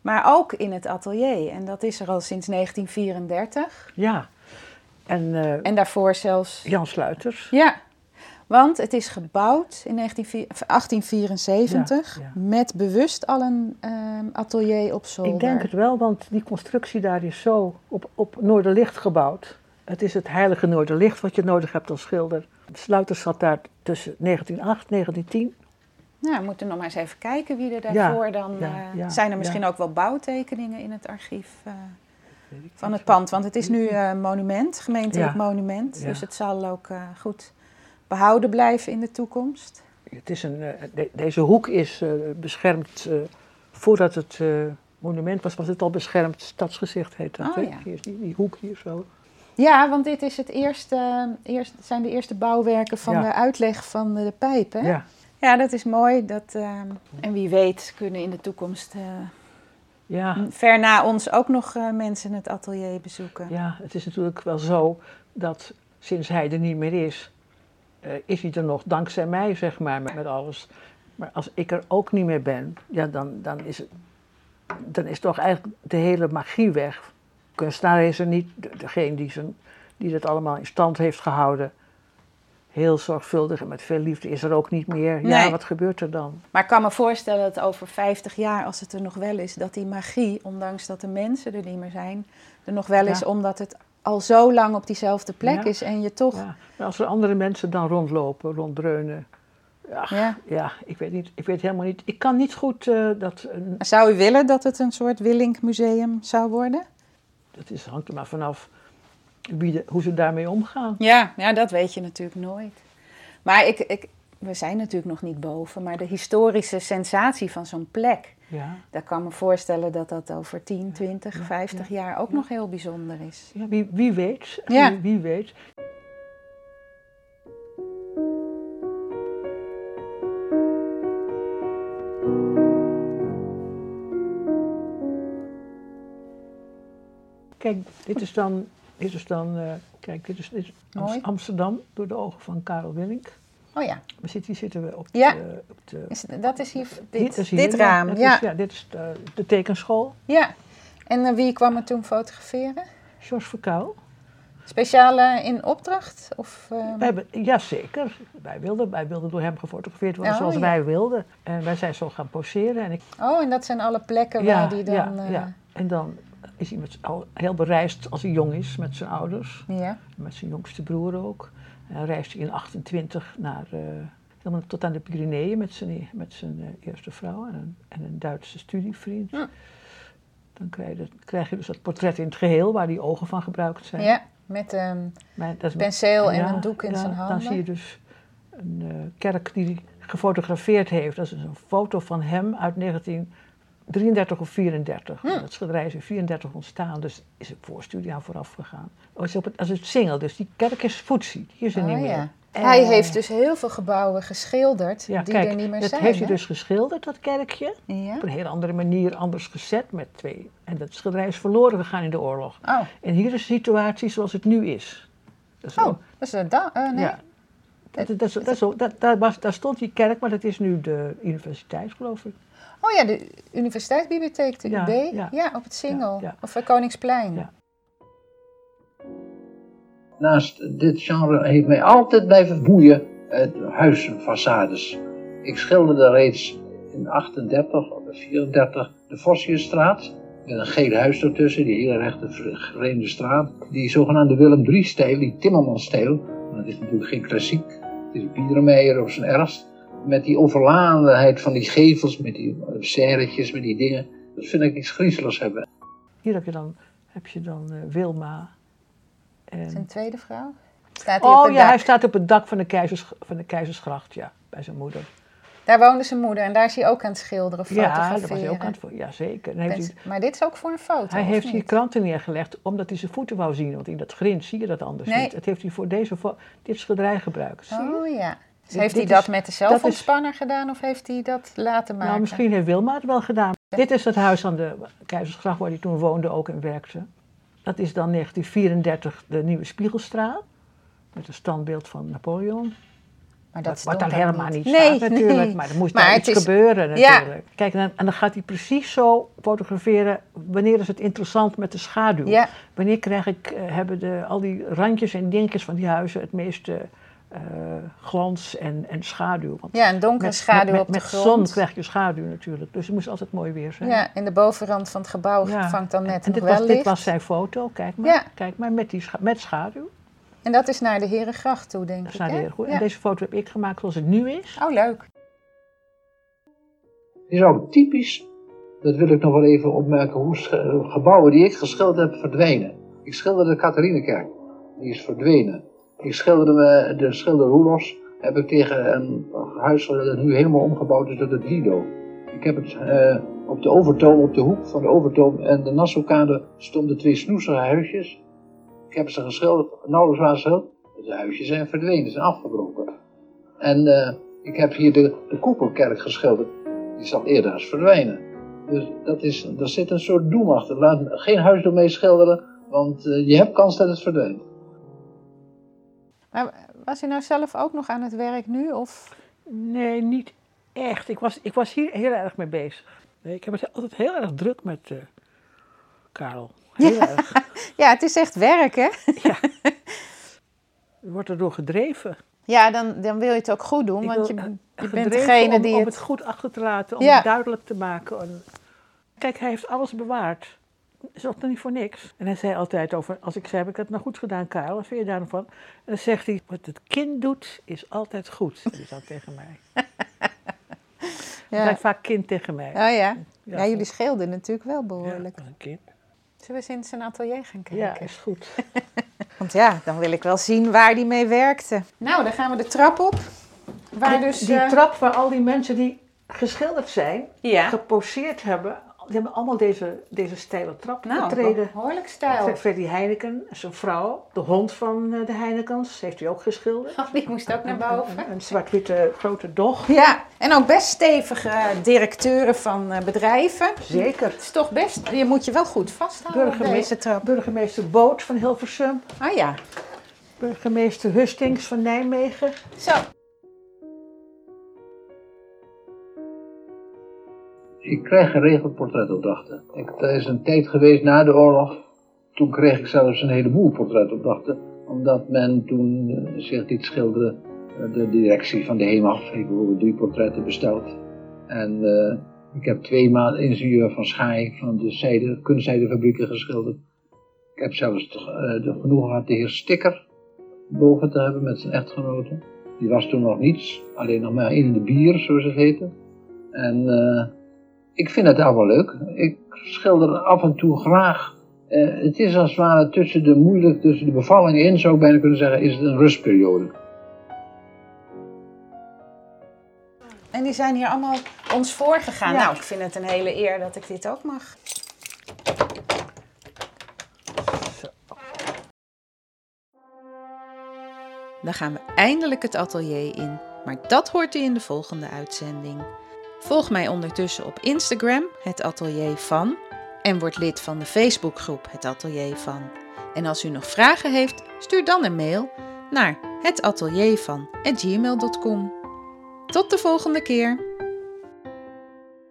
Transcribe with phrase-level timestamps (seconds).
[0.00, 1.50] maar ook in het atelier.
[1.50, 3.92] En dat is er al sinds 1934.
[3.94, 4.28] Ja.
[5.06, 6.62] En, uh, en daarvoor zelfs...
[6.62, 7.48] Jan Sluiters.
[7.50, 7.74] Ja,
[8.46, 12.32] want het is gebouwd in 1874 ja, ja.
[12.34, 15.34] met bewust al een um, atelier op zolder.
[15.34, 19.62] Ik denk het wel, want die constructie daar is zo op, op Noorderlicht gebouwd.
[19.84, 22.46] Het is het heilige Noorderlicht wat je nodig hebt als schilder.
[22.72, 25.54] Sluiters zat daar tussen 1908 en 1910.
[26.18, 28.56] Nou, we moeten nog maar eens even kijken wie er daarvoor ja, dan...
[28.60, 31.72] Ja, uh, ja, zijn er misschien ook wel bouwtekeningen in het archief uh,
[32.74, 33.30] van het pand?
[33.30, 36.02] Want het is nu een uh, monument, gemeentelijk monument.
[36.02, 37.52] Dus het zal ook uh, goed
[38.08, 39.82] behouden blijven in de toekomst.
[40.10, 40.58] Het is een,
[40.94, 42.04] de, deze hoek is
[42.36, 43.08] beschermd,
[43.70, 44.40] voordat het
[44.98, 47.48] monument was, was het al beschermd stadsgezicht heet dat.
[47.48, 47.62] Oh, hè?
[47.84, 49.04] Hier is die, die hoek hier zo.
[49.54, 53.20] Ja, want dit is het eerste, eerst, zijn de eerste bouwwerken van Ja.
[53.20, 54.72] de uitleg van de pijp.
[54.72, 54.80] Hè?
[54.80, 55.04] Ja,
[55.40, 56.26] Ja, dat is mooi.
[56.26, 56.80] Dat, uh,
[57.20, 59.02] en wie weet kunnen in de toekomst uh,
[60.06, 63.46] ja, ver na ons ook nog uh, mensen het atelier bezoeken.
[63.50, 65.00] ja, het is natuurlijk wel zo
[65.32, 67.30] dat sinds hij er niet meer is,
[68.00, 70.68] eh, is hij er nog dankzij mij, zeg maar, met, met alles.
[71.14, 73.88] Maar als ik er ook niet meer ben, ja, dan, dan, is, het,
[74.86, 77.12] dan is toch eigenlijk de hele magie weg.
[77.54, 79.56] Kunstenaar is er niet, de- degene die, zijn,
[79.96, 81.72] die dat allemaal in stand heeft gehouden,
[82.70, 85.26] heel zorgvuldig en met veel liefde, is er ook niet meer.
[85.26, 86.40] Ja, wat gebeurt er dan?
[86.50, 89.54] Maar ik kan me voorstellen dat over 50 jaar, als het er nog wel is,
[89.54, 92.26] dat die magie, ondanks dat de mensen er niet meer zijn,
[92.64, 93.10] er nog wel Ja.
[93.10, 95.68] is, omdat het al zo lang op diezelfde plek Ja.
[95.68, 96.34] is en je toch.
[96.36, 99.26] Ja, maar als er andere mensen dan rondlopen, ronddreunen,
[99.94, 100.36] Ach, Ja.
[100.44, 100.72] ja.
[100.84, 101.30] ik weet niet.
[101.34, 102.02] Ik weet helemaal niet.
[102.04, 103.46] Ik kan niet goed eh, dat.
[103.50, 106.82] een- Zou u willen dat het een soort Willink museum zou worden?
[107.56, 108.68] Dat is, hangt er maar vanaf
[109.58, 110.94] wie hoe ze daarmee omgaan.
[110.98, 112.72] Ja, ja, dat weet je natuurlijk nooit.
[113.42, 114.06] Maar ik, ik,
[114.38, 118.76] we zijn natuurlijk nog niet boven, maar de historische sensatie van zo'n plek, Ja.
[118.90, 122.48] daar kan me voorstellen dat dat over 10, 20, Ja, 50 ja, jaar ook nog
[122.48, 123.50] heel bijzonder is.
[123.54, 124.62] Ja, wie, wie weet.
[124.66, 124.90] Ja.
[124.90, 125.52] Wie, wie weet.
[137.64, 141.18] Kijk, dit is dan, dit is dan eh, kijk, dit is, dit is Ams- Mooi.
[141.22, 143.32] Amsterdam door de ogen van Karel Willink.
[143.74, 145.32] Oh ja, We zitten, hier zitten we op, Ja.
[145.32, 148.06] de, op de, is, dat is hier, dit, is hier, dit raam.
[148.06, 150.14] dat Ja, Is, ja, dit is de, de tekenschool.
[150.24, 150.54] ja.
[151.06, 152.82] En eh, wie kwam er toen fotograferen?
[153.18, 153.94] George Verkuil.
[154.64, 156.28] Speciaal eh, in opdracht?
[156.36, 158.16] Of, eh, Wij hebben, jazeker.
[158.42, 160.60] Wij wilden, wij wilden door hem gefotografeerd worden Oh, zoals ja.
[160.60, 161.24] wij wilden.
[161.42, 162.84] En wij zijn zo gaan poseren.
[162.84, 164.94] En ik, Oh, en dat zijn alle plekken ja, waar die dan...
[164.94, 165.52] ja, ja.
[165.72, 166.16] En dan
[166.56, 169.64] is hij met, al heel bereisd als hij jong is met zijn ouders.
[169.68, 169.98] ja.
[170.16, 171.50] Met zijn jongste broer ook.
[171.88, 173.78] En dan reist hij in 28 naar, eh,
[174.38, 178.02] helemaal tot aan de Pyreneeën met zijn, met zijn eh, eerste vrouw en een, en
[178.04, 179.30] een Duitse studievriend.
[179.30, 179.46] Hm.
[180.52, 183.42] Dan krijg je, krijg je dus dat portret in het geheel waar die ogen van
[183.42, 184.02] gebruikt zijn.
[184.02, 184.98] ja, met ehm,
[185.34, 187.38] dat is- penseel en ja, een doek in ja, zijn handen.
[187.38, 187.98] Dan zie je dus
[188.50, 191.16] een eh, kerk die hij gefotografeerd heeft.
[191.16, 192.76] Dat is een foto van hem uit
[193.86, 195.20] 1933 of 34.
[195.20, 195.40] Hm.
[195.40, 198.90] Dat schilderij is in 34 ontstaan, dus is een voorstudie aan vooraf gegaan.
[199.12, 201.88] Oh, op het, als het single, dus die kerk is footsie, die is er Oh,
[201.88, 202.06] niet meer.
[202.10, 202.28] ja.
[202.50, 205.88] En- Hij heeft dus heel veel gebouwen geschilderd ja, die kijk, er niet meer dat
[205.88, 206.02] zijn.
[206.02, 207.74] heeft hij dus geschilderd, dat kerkje.
[207.84, 208.14] Ja.
[208.16, 210.50] Op een hele andere manier anders gezet met twee.
[210.64, 212.58] En dat schilderij is verloren gegaan in de oorlog.
[212.64, 215.08] Oh, En hier is de situatie zoals het nu is.
[215.60, 217.04] Dat is oh, ook- dat is een da- eh, nee.
[217.04, 217.18] Ja.
[217.90, 221.14] Dat, dat, dat, dat, daar, was, daar stond die kerk, maar dat is nu de
[221.22, 222.34] universiteit, geloof ik.
[222.84, 225.14] Oh ja, de Universiteitsbibliotheek, de Ja, UB.
[225.14, 225.28] ja.
[225.32, 226.18] Ja, op het Singel.
[226.20, 226.36] Ja, ja.
[226.40, 227.34] Of Koningsplein.
[227.34, 227.52] Ja.
[230.18, 234.98] Naast dit genre heeft mij altijd blijven boeien het huisfaçades.
[235.42, 236.58] Ik schilderde reeds
[236.92, 240.14] in 38 of 34 de Vossiusstraat.
[240.46, 242.30] Met een geel huis ertussen, die hele rechte
[242.74, 243.52] vreemde straat.
[243.70, 246.16] Die zogenaamde Willem III-stijl, die Timmermans-stijl.
[246.50, 247.64] Maar dat is natuurlijk geen klassiek.
[248.12, 249.72] Het is Biedermeier op zijn ergst.
[250.04, 254.06] Met die overladenheid van die gevels, met die serretjes, met die dingen.
[254.36, 255.68] Dat vind ik iets griezeligs hebben.
[256.20, 258.50] Hier heb je dan, heb je dan eh, Wilma.
[259.44, 259.70] En...
[259.70, 260.54] Zijn tweede vrouw.
[260.92, 261.68] Staat hij op Oh het ja, dak.
[261.68, 265.00] hij staat op het dak van de, keizers, van de Keizersgracht, ja, bij zijn moeder.
[265.64, 268.40] Daar woonde zijn moeder en daar is hij ook aan het schilderen, Ja, dat was
[268.40, 269.56] hij ook aan het Ja, zeker.
[269.56, 272.98] Hij, Maar dit is ook voor een foto, hij heeft hier kranten neergelegd omdat hij
[272.98, 273.74] zijn voeten wou zien.
[273.74, 275.22] Want in dat grind zie je dat anders Nee.
[275.22, 275.32] niet.
[275.32, 276.16] Dat heeft hij voor deze,
[276.62, 277.66] dit schilderij gebruikt.
[277.66, 277.94] Zie je?
[277.94, 278.38] Oh ja.
[278.66, 281.94] Dus heeft hij dat is- met de is- zelfontspanner gedaan of heeft hij dat laten
[281.94, 282.08] maken?
[282.08, 283.52] Nou, misschien heeft Wilma het wel gedaan.
[283.68, 284.74] Dit is het huis aan de
[285.06, 287.02] Keizersgracht waar hij toen woonde ook en werkte.
[287.62, 290.42] Dat is dan 1934 de Nieuwe Spiegelstraat.
[291.12, 292.74] Met een standbeeld van Napoleon.
[293.52, 295.38] Maar dat Wat, dan helemaal niet, Nee, staat natuurlijk.
[295.46, 295.54] nee.
[295.54, 297.10] Maar er moest Maar het iets is- gebeuren Ja.
[297.12, 297.46] natuurlijk.
[297.54, 300.20] Kijk, en dan, en dan gaat hij precies zo fotograferen.
[300.32, 302.26] Wanneer is het interessant met de schaduw?
[302.26, 306.20] Ja, Wanneer krijg ik, eh, hebben de, al die randjes en dingetjes van die huizen
[306.20, 306.80] het meeste
[307.34, 307.40] eh,
[308.00, 309.56] glans en, en schaduw?
[309.60, 311.24] Want ja, een donkere met, schaduw met, op de met grond.
[311.48, 312.72] zon krijg je schaduw natuurlijk.
[312.72, 313.88] Dus het moest altijd mooi weer zijn.
[313.88, 315.68] Ja, en de bovenrand van het gebouw Ja.
[315.68, 316.74] vangt dan net en nog dit wel was, licht.
[316.76, 318.06] dit was zijn foto, kijk maar.
[318.14, 318.22] Ja.
[318.34, 319.88] Kijk maar, met, die scha- met schaduw.
[320.42, 322.26] En dat is naar de Herengracht toe, denk Dat is ik.
[322.30, 322.36] hè?
[322.38, 322.66] heel goed.
[322.66, 322.72] Ja.
[322.72, 324.58] En deze foto heb ik gemaakt zoals het nu is.
[324.62, 325.08] Oh, leuk.
[327.12, 328.24] Het is ook typisch,
[328.82, 330.48] dat wil ik nog wel even opmerken, hoe sch-
[330.92, 332.74] gebouwen die ik geschilderd heb verdwijnen.
[333.02, 334.26] Ik schilderde de Katharinekerk,
[334.78, 335.64] die is verdwenen.
[336.04, 339.26] Ik schilderde me, de schilder Roelos, heb ik tegen een
[339.58, 341.84] huis dat nu helemaal omgebouwd is tot het Lido.
[342.34, 345.70] Ik heb het eh, op de Overtoom, op de hoek van de Overtoom en de
[345.70, 348.20] Nassaukade stonden twee snoezige huisjes.
[348.88, 350.62] Ik heb ze geschilderd, nauwelijks waren ze.
[351.04, 352.84] De huisjes zijn verdwenen, zijn afgebroken.
[353.58, 356.48] En eh, ik heb hier de, de koepelkerk geschilderd
[356.96, 358.18] die zal eerder eens verdwijnen.
[358.70, 360.78] Dus dat is, daar zit een soort doem achter.
[360.78, 364.42] Laat geen huis door mee schilderen, want eh, je hebt kans dat het verdwijnt.
[366.34, 366.52] Maar
[366.84, 368.72] was u nou zelf ook nog aan het werk nu?
[368.72, 369.16] Of?
[369.48, 370.32] Nee, niet
[370.72, 371.08] echt.
[371.08, 373.02] Ik was, ik was hier heel erg mee bezig.
[373.22, 374.96] Nee, ik heb het altijd heel erg druk met eh,
[376.12, 376.50] Karel.
[376.72, 377.32] Heel erg.
[377.76, 378.88] Ja, het is echt werk, hè?
[381.00, 382.16] Je wordt erdoor gedreven.
[382.44, 384.44] Ja, dan, dan wil je het ook goed doen, Ik want je, eh,
[384.76, 385.88] je bent degene om, die om het...
[385.94, 387.14] het goed achter te laten, om Ja.
[387.14, 388.20] het duidelijk te maken.
[388.20, 388.42] En-
[389.18, 390.58] Kijk, hij heeft alles bewaard.
[391.12, 392.14] Is toch niet voor niks?
[392.16, 394.74] En hij zei altijd over, als ik zei, heb ik het nou goed gedaan, Karel?
[394.76, 395.44] Wat vind je daarvan?
[395.48, 398.62] En dan zegt hij, wat het kind doet, is altijd goed.
[398.76, 399.84] Die zei tegen mij.
[401.48, 401.76] Hij zei Ja.
[401.76, 402.68] vaak kind tegen mij.
[402.68, 402.88] Oh ja.
[402.92, 405.36] Ja, Ja, jullie scheelden natuurlijk wel Ja, behoorlijk.
[405.38, 405.80] was een kind.
[406.36, 407.76] Zullen we eens in zijn atelier gaan kijken?
[407.86, 408.48] Ja, is goed.
[409.38, 411.82] Want ja, dan wil ik wel zien waar die mee werkte.
[411.96, 413.14] Nou, dan gaan we de trap op.
[413.90, 414.38] Waar dus...
[414.38, 417.68] die eh, trap waar al die mensen die geschilderd zijn, Ja.
[417.68, 421.70] geposeerd hebben, die hebben allemaal deze, deze steile trap Nou, betreden.
[421.74, 422.56] behoorlijk stijl.
[422.56, 426.98] Freddy Heineken, zijn vrouw, de hond van eh, de Heinekens, heeft hij ook geschilderd.
[426.98, 428.18] Oh, die moest ook naar boven.
[428.18, 429.86] Een, een zwart-witte grote dog.
[429.86, 431.50] Ja, en ook best stevige
[431.82, 433.68] directeuren van eh, bedrijven.
[433.80, 434.26] Zeker.
[434.30, 439.02] Het is toch best, je moet je wel goed vasthouden Burgemeester, burgemeester Boot van Hilversum,
[439.18, 439.54] Ah ja,
[440.38, 442.52] burgemeester Hustings van Nijmegen.
[442.76, 442.92] zo.
[447.84, 449.62] Ik krijg geregeld portretopdrachten.
[449.74, 451.78] Ik, er is een tijd geweest na de oorlog.
[452.34, 454.58] Toen kreeg ik zelfs een heleboel portretopdrachten.
[454.86, 457.36] Omdat men toen eh, zich liet schilderen.
[457.78, 460.96] Eh, de directie van de HEMAF heeft bijvoorbeeld drie portretten besteld.
[461.46, 462.16] En eh,
[462.60, 466.76] ik heb twee maanden ingenieur van Schaai van de zijde, kunstzijdefabrieken geschilderd.
[467.54, 470.06] Ik heb zelfs de, de genoegen gehad de heer Stikker
[470.68, 472.38] boven te hebben met zijn echtgenote.
[472.78, 475.90] Die was toen nog niets, alleen nog maar in de bier, zoals het heette.
[476.50, 476.86] En
[477.94, 478.96] ik vind het allemaal leuk.
[479.14, 481.36] Ik schilder af en toe graag.
[481.68, 485.00] Eh, het is als het ware tussen de moeilijk, tussen de bevallingen in, zou ik
[485.00, 486.70] bijna kunnen zeggen, is het een rustperiode.
[490.30, 491.16] En die zijn hier allemaal
[491.54, 492.32] ons voorgegaan.
[492.32, 492.42] Ja.
[492.42, 494.56] Nou, ik vind het een hele eer dat ik dit ook mag.
[501.42, 505.82] Dan gaan we eindelijk het atelier in, maar dat hoort u in de volgende uitzending.
[506.46, 509.56] Volg mij ondertussen op Instagram, het atelier van,
[510.02, 512.70] en word lid van de Facebookgroep Het Atelier van.
[513.14, 515.50] En als u nog vragen heeft, stuur dan een mail
[515.90, 518.72] naar hetateliervan@gmail.com.
[519.46, 520.73] Tot de volgende keer!